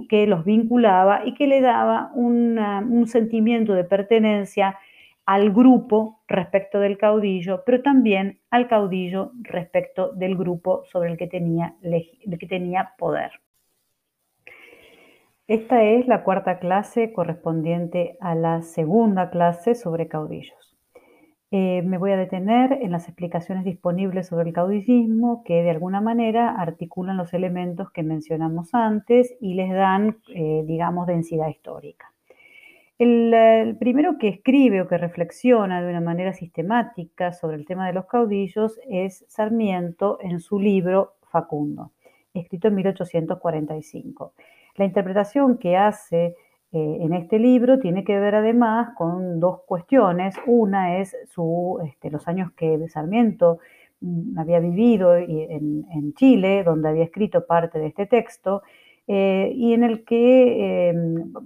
que 0.10 0.26
los 0.26 0.46
vinculaba 0.46 1.28
y 1.28 1.36
que 1.36 1.46
le 1.46 1.62
daba 1.62 2.12
un 2.16 3.06
sentimiento 3.06 3.74
de 3.76 3.84
pertenencia 3.84 4.80
al 5.30 5.52
grupo 5.52 6.24
respecto 6.28 6.80
del 6.80 6.98
caudillo, 6.98 7.62
pero 7.64 7.84
también 7.84 8.40
al 8.50 8.68
caudillo 8.68 9.32
respecto 9.42 10.12
del 10.14 10.36
grupo 10.36 10.86
sobre 10.86 11.12
el 11.12 11.18
que 11.20 11.28
tenía, 11.28 11.76
que 11.84 12.48
tenía 12.48 12.94
poder. 12.98 13.34
Esta 15.46 15.84
es 15.84 16.08
la 16.08 16.24
cuarta 16.24 16.58
clase 16.58 17.14
correspondiente 17.14 18.18
a 18.20 18.34
la 18.34 18.64
segunda 18.64 19.30
clase 19.30 19.76
sobre 19.76 20.08
caudillos. 20.08 20.76
Eh, 21.52 21.84
me 21.84 22.00
voy 22.00 22.10
a 22.10 22.18
detener 22.18 22.80
en 22.82 22.92
las 22.92 23.08
explicaciones 23.08 23.66
disponibles 23.66 24.26
sobre 24.26 24.48
el 24.48 24.54
caudillismo 24.56 25.44
que 25.44 25.62
de 25.62 25.70
alguna 25.70 26.02
manera 26.02 26.56
articulan 26.60 27.18
los 27.18 27.36
elementos 27.36 27.92
que 27.92 28.02
mencionamos 28.02 28.74
antes 28.74 29.38
y 29.40 29.54
les 29.54 29.72
dan, 29.72 30.18
eh, 30.34 30.64
digamos, 30.66 31.06
densidad 31.06 31.50
histórica. 31.50 32.12
El, 33.00 33.78
primero 33.80 34.18
que 34.18 34.28
escribe 34.28 34.82
o 34.82 34.88
que 34.90 34.98
reflexiona 34.98 35.82
de 35.82 35.90
una 35.90 36.02
manera 36.02 36.34
sistemática 36.34 37.32
sobre 37.32 37.56
el 37.56 37.66
tema 37.66 37.88
de 37.88 37.94
los 37.94 38.06
caudillos 38.08 38.78
es 38.90 39.24
Sarmiento 39.30 40.20
en 40.22 40.42
su 40.42 40.60
libro 40.60 41.14
Facundo, 41.32 41.94
escrito 42.34 42.68
en 42.68 42.76
1845. 42.76 44.34
La 44.76 44.84
interpretación 44.84 45.58
que 45.58 45.78
hace 45.78 46.36
eh, 46.74 46.98
en 47.00 47.14
este 47.14 47.40
libro 47.40 47.80
tiene 47.80 48.04
que 48.04 48.20
ver 48.20 48.36
además 48.36 48.90
con 48.98 49.40
dos 49.40 49.62
cuestiones. 49.66 50.36
Una 50.46 50.98
es 50.98 51.16
este, 51.86 52.12
los 52.12 52.28
años 52.28 52.52
que 52.52 52.86
Sarmiento 52.90 53.60
mm, 54.02 54.38
había 54.38 54.60
vivido 54.60 55.16
en 55.16 56.14
Chile, 56.16 56.66
donde 56.66 56.90
había 56.90 57.06
escrito 57.06 57.46
parte 57.48 57.80
de 57.80 57.88
este 57.88 58.08
texto, 58.08 58.62
eh, 59.12 59.54
y 59.56 59.74
en 59.74 59.84
el 59.84 60.06
que 60.06 60.90
eh, 60.90 60.94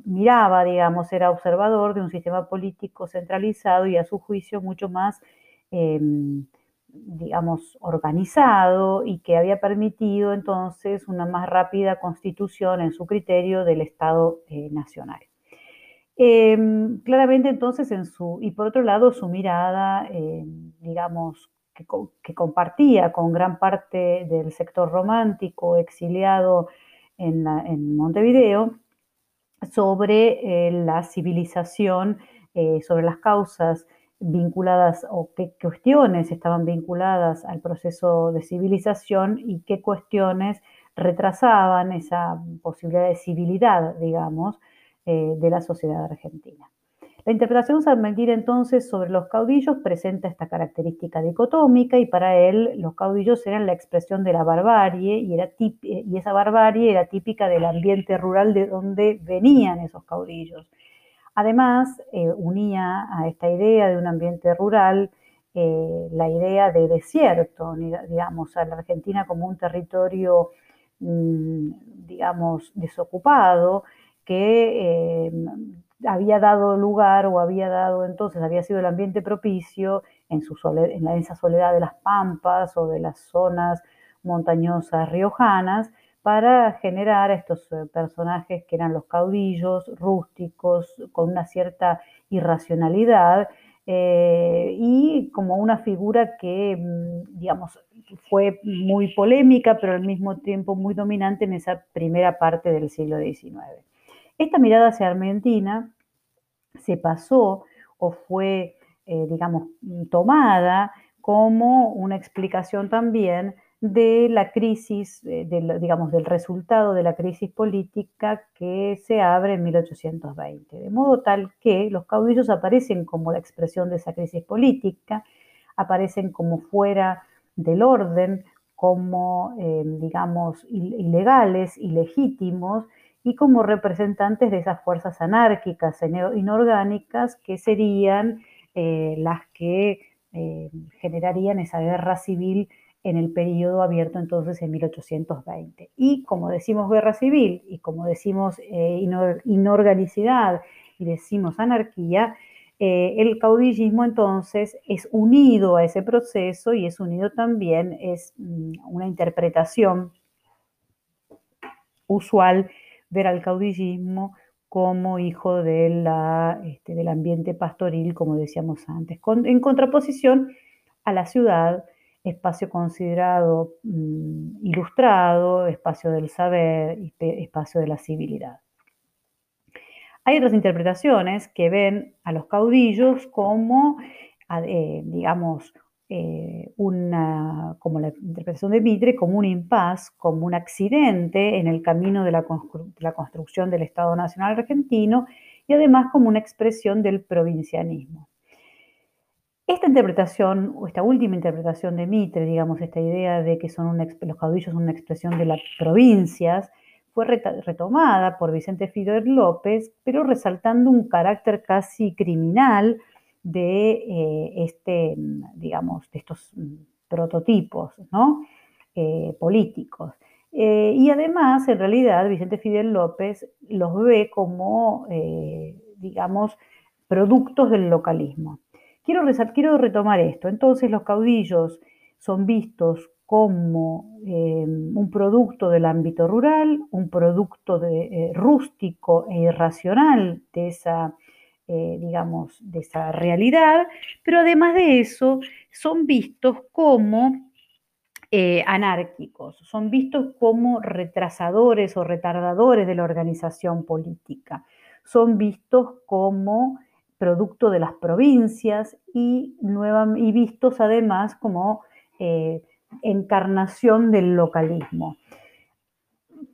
miraba, 0.03 0.65
digamos, 0.65 1.13
era 1.13 1.31
observador 1.31 1.93
de 1.93 2.01
un 2.01 2.09
sistema 2.09 2.49
político 2.49 3.07
centralizado 3.07 3.87
y 3.87 3.95
a 3.95 4.03
su 4.03 4.19
juicio 4.19 4.61
mucho 4.61 4.89
más, 4.89 5.21
eh, 5.71 5.97
digamos, 6.89 7.77
organizado 7.79 9.05
y 9.05 9.19
que 9.19 9.37
había 9.37 9.61
permitido 9.61 10.33
entonces 10.33 11.07
una 11.07 11.25
más 11.25 11.47
rápida 11.47 12.01
constitución 12.01 12.81
en 12.81 12.91
su 12.91 13.05
criterio 13.05 13.63
del 13.63 13.79
Estado 13.79 14.39
nacional. 14.71 15.21
claramente 16.17 17.47
entonces 17.47 17.91
en 17.91 18.05
su, 18.05 18.39
y 18.41 18.51
por 18.51 18.67
otro 18.67 18.81
lado 18.81 19.13
su 19.13 19.29
mirada, 19.29 20.09
digamos, 20.81 21.49
que, 21.73 21.85
que, 22.21 22.33
compartía 22.35 23.13
con 23.13 23.31
gran 23.31 23.57
parte 23.57 24.27
del 24.29 24.51
sector 24.51 24.91
romántico 24.91 25.77
exiliado 25.77 26.67
en, 27.17 27.95
Montevideo 27.95 28.75
sobre 29.71 30.67
eh, 30.67 30.71
la 30.71 31.03
civilización, 31.03 32.19
eh, 32.53 32.81
sobre 32.81 33.03
las 33.03 33.17
causas 33.17 33.85
vinculadas 34.19 35.05
o 35.09 35.29
qué 35.35 35.53
cuestiones 35.61 36.31
estaban 36.31 36.65
vinculadas 36.65 37.43
al 37.45 37.59
proceso 37.59 38.31
de 38.31 38.41
civilización 38.41 39.39
y 39.39 39.61
qué 39.61 39.81
cuestiones 39.81 40.61
retrasaban 40.95 41.91
esa 41.91 42.41
posibilidad 42.61 43.07
de 43.07 43.15
civilidad, 43.15 43.95
digamos, 43.95 44.59
eh, 45.05 45.33
de 45.37 45.49
la 45.49 45.61
sociedad 45.61 46.05
argentina. 46.05 46.69
La 47.25 47.31
interpretación 47.31 47.81
salmantina 47.81 48.33
entonces 48.33 48.89
sobre 48.89 49.09
los 49.09 49.27
caudillos 49.29 49.77
presenta 49.81 50.27
esta 50.27 50.49
característica 50.49 51.21
dicotómica 51.21 51.97
y 51.97 52.05
para 52.05 52.37
él 52.37 52.71
los 52.77 52.95
caudillos 52.95 53.47
eran 53.47 53.65
la 53.65 53.71
expresión 53.71 54.25
de 54.25 54.33
la 54.33 54.43
barbarie 54.43 55.19
y, 55.19 55.33
era 55.33 55.49
y 55.57 56.17
esa 56.17 56.33
barbarie 56.33 56.91
era 56.91 57.05
típica 57.05 57.47
del 57.47 57.63
ambiente 57.63 58.17
rural 58.17 58.53
de 58.53 58.67
donde 58.67 59.19
venían 59.23 59.79
esos 59.79 60.03
caudillos. 60.03 60.67
Además, 61.33 62.01
eh, 62.11 62.29
unía 62.35 63.07
a 63.09 63.27
esta 63.29 63.49
idea 63.49 63.87
de 63.87 63.97
un 63.97 64.07
ambiente 64.07 64.53
rural 64.53 65.09
eh, 65.55 66.09
la 66.11 66.29
idea 66.29 66.71
de 66.71 66.87
desierto, 66.87 67.75
digamos, 67.75 68.57
a 68.57 68.65
la 68.65 68.77
Argentina 68.77 69.25
como 69.27 69.47
un 69.47 69.57
territorio, 69.57 70.51
mm, 70.99 71.71
digamos, 72.07 72.71
desocupado, 72.75 73.83
que 74.25 75.27
eh, 75.27 75.31
había 76.07 76.39
dado 76.39 76.77
lugar 76.77 77.25
o 77.25 77.39
había 77.39 77.69
dado 77.69 78.05
entonces, 78.05 78.41
había 78.41 78.63
sido 78.63 78.79
el 78.79 78.85
ambiente 78.85 79.21
propicio 79.21 80.03
en, 80.29 80.41
su 80.41 80.55
en 80.75 81.07
esa 81.09 81.35
soledad 81.35 81.73
de 81.73 81.79
las 81.79 81.95
pampas 81.95 82.75
o 82.77 82.87
de 82.87 82.99
las 82.99 83.19
zonas 83.19 83.81
montañosas 84.23 85.09
riojanas 85.09 85.91
para 86.21 86.73
generar 86.81 87.31
estos 87.31 87.69
eh, 87.71 87.85
personajes 87.93 88.63
que 88.65 88.75
eran 88.75 88.93
los 88.93 89.05
caudillos 89.05 89.91
rústicos 89.99 90.95
con 91.11 91.29
una 91.29 91.45
cierta 91.45 92.01
irracionalidad 92.29 93.49
eh, 93.85 94.75
y 94.79 95.29
como 95.33 95.57
una 95.57 95.79
figura 95.79 96.37
que, 96.37 96.77
mm, 96.77 97.39
digamos, 97.39 97.77
fue 98.29 98.59
muy 98.63 99.13
polémica, 99.13 99.77
pero 99.79 99.93
al 99.93 100.05
mismo 100.05 100.37
tiempo 100.37 100.75
muy 100.75 100.93
dominante 100.93 101.45
en 101.45 101.53
esa 101.53 101.83
primera 101.91 102.39
parte 102.39 102.71
del 102.71 102.89
siglo 102.89 103.17
XIX. 103.17 103.83
Esta 104.37 104.57
mirada 104.57 104.89
hacia 104.89 105.09
Argentina 105.09 105.91
se 106.79 106.97
pasó 106.97 107.65
o 107.97 108.11
fue, 108.11 108.75
eh, 109.05 109.27
digamos, 109.29 109.67
tomada 110.09 110.91
como 111.21 111.89
una 111.93 112.15
explicación 112.15 112.89
también 112.89 113.55
de 113.79 114.27
la 114.29 114.51
crisis, 114.51 115.21
eh, 115.25 115.45
digamos, 115.79 116.11
del 116.11 116.25
resultado 116.25 116.93
de 116.93 117.03
la 117.03 117.15
crisis 117.15 117.51
política 117.51 118.43
que 118.55 118.97
se 119.05 119.21
abre 119.21 119.55
en 119.55 119.63
1820. 119.63 120.77
De 120.77 120.89
modo 120.89 121.21
tal 121.21 121.51
que 121.59 121.89
los 121.91 122.05
caudillos 122.05 122.49
aparecen 122.49 123.03
como 123.05 123.33
la 123.33 123.39
expresión 123.39 123.89
de 123.89 123.97
esa 123.97 124.13
crisis 124.13 124.43
política, 124.43 125.25
aparecen 125.75 126.31
como 126.31 126.59
fuera 126.59 127.23
del 127.57 127.83
orden, 127.83 128.45
como, 128.75 129.55
eh, 129.59 129.83
digamos, 129.85 130.65
ilegales, 130.69 131.77
ilegítimos, 131.77 132.85
y 133.23 133.35
como 133.35 133.63
representantes 133.63 134.51
de 134.51 134.57
esas 134.57 134.83
fuerzas 134.83 135.21
anárquicas, 135.21 136.01
inorgánicas, 136.01 137.37
que 137.37 137.57
serían 137.57 138.41
eh, 138.75 139.15
las 139.17 139.47
que 139.53 140.01
eh, 140.33 140.69
generarían 140.99 141.59
esa 141.59 141.79
guerra 141.79 142.17
civil 142.17 142.67
en 143.03 143.17
el 143.17 143.31
periodo 143.31 143.81
abierto 143.81 144.19
entonces 144.19 144.61
en 144.61 144.71
1820. 144.71 145.91
Y 145.95 146.23
como 146.23 146.49
decimos 146.49 146.89
guerra 146.89 147.13
civil 147.13 147.63
y 147.67 147.79
como 147.79 148.05
decimos 148.05 148.59
eh, 148.59 149.05
inorganicidad 149.45 150.61
y 150.99 151.05
decimos 151.05 151.59
anarquía, 151.59 152.35
el 152.79 153.39
caudillismo 153.39 154.03
entonces 154.03 154.77
es 154.85 155.07
unido 155.13 155.77
a 155.77 155.85
ese 155.85 156.01
proceso 156.01 156.73
y 156.73 156.85
es 156.85 156.99
unido 156.99 157.31
también, 157.31 157.97
es 158.01 158.33
mm, 158.37 158.73
una 158.89 159.07
interpretación 159.07 160.11
usual 162.07 162.69
ver 163.13 163.27
al 163.27 163.41
caudillismo 163.41 164.35
como 164.67 165.19
hijo 165.19 165.61
de 165.61 165.89
la, 165.89 166.59
este, 166.65 166.95
del 166.95 167.07
ambiente 167.07 167.53
pastoril, 167.53 168.13
como 168.13 168.35
decíamos 168.35 168.89
antes, 168.89 169.19
en 169.45 169.59
contraposición 169.59 170.49
a 171.05 171.13
la 171.13 171.25
ciudad, 171.27 171.85
espacio 172.23 172.69
considerado 172.69 173.73
mm, 173.83 174.65
ilustrado, 174.65 175.67
espacio 175.67 176.09
del 176.09 176.29
saber, 176.29 176.97
espacio 177.19 177.81
de 177.81 177.87
la 177.87 177.97
civilidad. 177.97 178.61
Hay 180.25 180.37
otras 180.37 180.53
interpretaciones 180.53 181.49
que 181.49 181.69
ven 181.69 182.15
a 182.23 182.31
los 182.31 182.47
caudillos 182.47 183.27
como, 183.27 183.97
eh, 184.65 185.01
digamos, 185.05 185.73
eh, 186.15 186.71
una, 186.77 187.75
como 187.79 187.99
la 187.99 188.09
interpretación 188.09 188.69
de 188.69 188.81
Mitre, 188.81 189.15
como 189.15 189.39
un 189.39 189.45
impas, 189.45 190.11
como 190.11 190.45
un 190.45 190.53
accidente 190.53 191.57
en 191.57 191.65
el 191.65 191.81
camino 191.81 192.23
de 192.23 192.31
la, 192.31 192.43
construcción 192.43 193.71
del 193.71 193.81
Estado 193.81 194.15
Nacional 194.15 194.59
Argentino 194.59 195.25
y 195.67 195.73
además 195.73 196.11
como 196.11 196.29
una 196.29 196.37
expresión 196.37 197.01
del 197.01 197.21
provincianismo. 197.21 198.29
Esta 199.65 199.87
interpretación, 199.87 200.73
o 200.75 200.85
esta 200.85 201.01
última 201.01 201.33
interpretación 201.33 201.95
de 201.95 202.05
Mitre, 202.05 202.45
digamos, 202.45 202.79
esta 202.79 202.99
idea 202.99 203.41
de 203.41 203.57
que 203.57 203.69
son 203.69 203.97
los 203.97 204.37
caudillos 204.37 204.71
son 204.71 204.83
una 204.83 204.91
expresión 204.91 205.35
de 205.39 205.45
las 205.45 205.61
provincias, 205.79 206.69
fue 207.11 207.25
retomada 207.25 208.37
por 208.37 208.51
Vicente 208.51 208.87
Fidel 208.87 209.23
López, 209.33 209.91
pero 210.03 210.23
resaltando 210.23 210.91
un 210.91 211.07
carácter 211.09 211.63
casi 211.63 212.13
criminal 212.13 212.99
de 213.43 213.91
eh, 213.91 214.53
este, 214.63 215.15
digamos, 215.55 216.09
de 216.11 216.19
estos 216.19 216.51
mm, 216.55 216.75
prototipos 217.09 217.93
¿no? 218.11 218.45
Eh, 218.95 219.35
políticos. 219.39 220.13
Eh, 220.51 220.93
y 220.95 221.09
además, 221.09 221.67
en 221.67 221.79
realidad, 221.79 222.29
Vicente 222.29 222.57
Fidel 222.57 222.93
López 222.93 223.49
los 223.67 223.95
ve 224.03 224.29
como, 224.33 225.07
digamos, 225.97 226.55
productos 227.07 227.71
del 227.71 227.89
localismo. 227.89 228.59
Quiero, 229.03 229.23
quiero 229.53 229.77
retomar 229.79 230.19
esto. 230.19 230.47
Entonces, 230.47 230.91
los 230.91 231.01
caudillos 231.01 231.79
son 232.19 232.45
vistos 232.45 233.09
como 233.25 234.11
un 234.23 235.09
producto 235.11 235.69
del 235.71 235.85
ámbito 235.85 236.27
rural, 236.27 236.83
un 236.91 237.09
producto 237.09 237.79
de, 237.79 238.31
rústico 238.35 239.25
e 239.31 239.39
irracional 239.39 240.43
de 240.53 240.67
esa 240.67 241.15
eh, 241.67 241.97
digamos, 241.99 242.59
de 242.59 242.79
esa 242.79 243.11
realidad, 243.11 243.87
pero 244.23 244.39
además 244.39 244.73
de 244.73 244.99
eso 244.99 245.39
son 245.71 246.05
vistos 246.05 246.57
como 246.71 247.51
eh, 248.31 248.63
anárquicos, 248.67 249.57
son 249.59 249.89
vistos 249.89 250.35
como 250.39 250.81
retrasadores 250.81 251.95
o 251.95 252.03
retardadores 252.03 252.85
de 252.87 252.95
la 252.95 253.03
organización 253.03 253.85
política, 253.85 254.65
son 255.03 255.37
vistos 255.37 255.99
como 256.05 256.79
producto 257.17 257.69
de 257.69 257.79
las 257.79 257.93
provincias 257.93 258.97
y, 259.13 259.55
vistos 260.33 260.81
además 260.81 261.35
como 261.35 261.83
eh, 262.19 262.61
encarnación 263.03 264.11
del 264.11 264.35
localismo. 264.35 265.15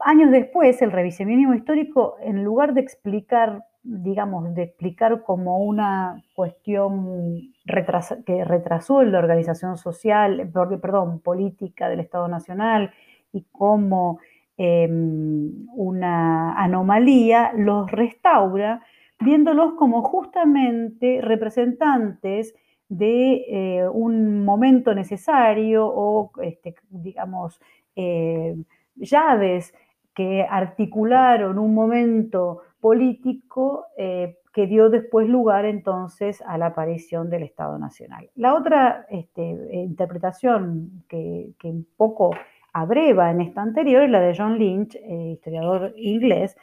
Años 0.02 0.30
después, 0.32 0.82
el 0.82 0.92
revisionismo 0.92 1.56
histórico, 1.56 2.18
en 2.22 2.44
lugar 2.44 2.74
de 2.74 2.82
explicar 2.82 3.64
digamos, 3.84 4.54
de 4.54 4.64
explicar 4.64 5.24
como 5.24 5.60
una 5.60 6.24
cuestión 6.36 7.54
que 8.26 8.44
retrasó 8.44 9.04
la 9.04 9.20
organización 9.20 9.78
social, 9.78 10.50
perdón, 10.82 11.20
política 11.20 11.90
del 11.90 12.02
Estado 12.02 12.28
Nacional 12.28 12.92
y 13.32 13.46
como 13.52 14.20
em, 14.58 15.68
una 15.76 16.54
anomalía, 16.62 17.52
los 17.56 17.90
restaura 17.92 18.82
viéndolos 19.20 19.74
como 19.74 20.02
justamente 20.02 21.20
representantes 21.22 22.56
de 22.88 23.46
eh, 23.48 23.88
un 23.90 24.44
momento 24.44 24.96
necesario 24.96 25.86
o, 25.88 26.32
este, 26.42 26.76
digamos, 26.90 27.60
eh, 27.96 28.56
llaves 28.96 29.74
que 30.14 30.46
articularon 30.50 31.60
un 31.60 31.74
momento 31.74 32.62
político 32.82 33.86
eh, 33.98 34.38
que 34.54 34.68
dio 34.68 34.90
después 34.90 35.28
lugar 35.28 35.66
entonces 35.66 36.42
a 36.46 36.58
la 36.58 36.68
aparición 36.68 37.30
del 37.30 37.44
Estado 37.44 37.78
Nacional. 37.78 38.30
La 38.36 38.56
otra 38.56 39.06
este, 39.10 39.42
interpretación 39.74 41.04
que, 41.08 41.54
un 41.64 41.86
poco 41.98 42.32
abreva 42.74 43.32
en 43.32 43.42
esta 43.42 43.62
anterior 43.62 44.04
es 44.04 44.10
la 44.10 44.22
de 44.22 44.36
John 44.36 44.58
Lynch, 44.58 44.96
eh, 44.96 45.32
historiador 45.34 45.94
inglés, 45.98 46.56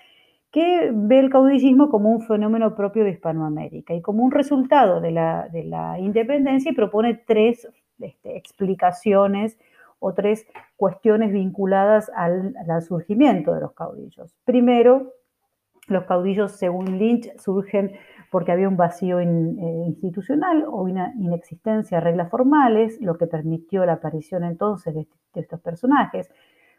que 0.51 0.91
ve 0.93 1.19
el 1.19 1.31
caudillismo 1.31 1.89
como 1.91 2.11
un 2.11 2.23
fenómeno 2.23 2.75
propio 2.75 3.05
de 3.05 3.11
Hispanoamérica 3.11 3.95
y 3.95 4.01
como 4.01 4.25
un 4.25 4.31
resultado 4.31 5.01
de 5.01 5.11
la, 5.11 5.97
independencia 5.99 6.73
y 6.73 6.75
propone 6.75 7.15
tres 7.27 7.69
este, 8.01 8.37
explicaciones 8.37 9.59
o 9.99 10.15
tres 10.15 10.47
cuestiones 10.77 11.33
vinculadas 11.33 12.11
al, 12.15 12.55
al 12.69 12.83
surgimiento 12.83 13.55
de 13.55 13.61
los 13.61 13.73
caudillos. 13.73 14.35
Primero, 14.45 15.13
los 15.87 16.05
caudillos, 16.05 16.53
según 16.53 16.99
Lynch, 16.99 17.37
surgen 17.39 17.93
porque 18.31 18.53
había 18.53 18.69
un 18.69 18.77
vacío 18.77 19.21
eh, 19.21 19.25
institucional 19.87 20.65
o 20.67 20.83
una 20.83 21.13
inexistencia 21.17 21.99
de 21.99 22.05
reglas 22.05 22.31
formales, 22.31 23.01
lo 23.01 23.17
que 23.17 23.27
permitió 23.27 23.87
la 23.87 23.95
aparición 23.95 24.45
entonces 24.45 24.95
de, 24.95 25.07
estos 25.35 25.61
personajes. 25.61 26.31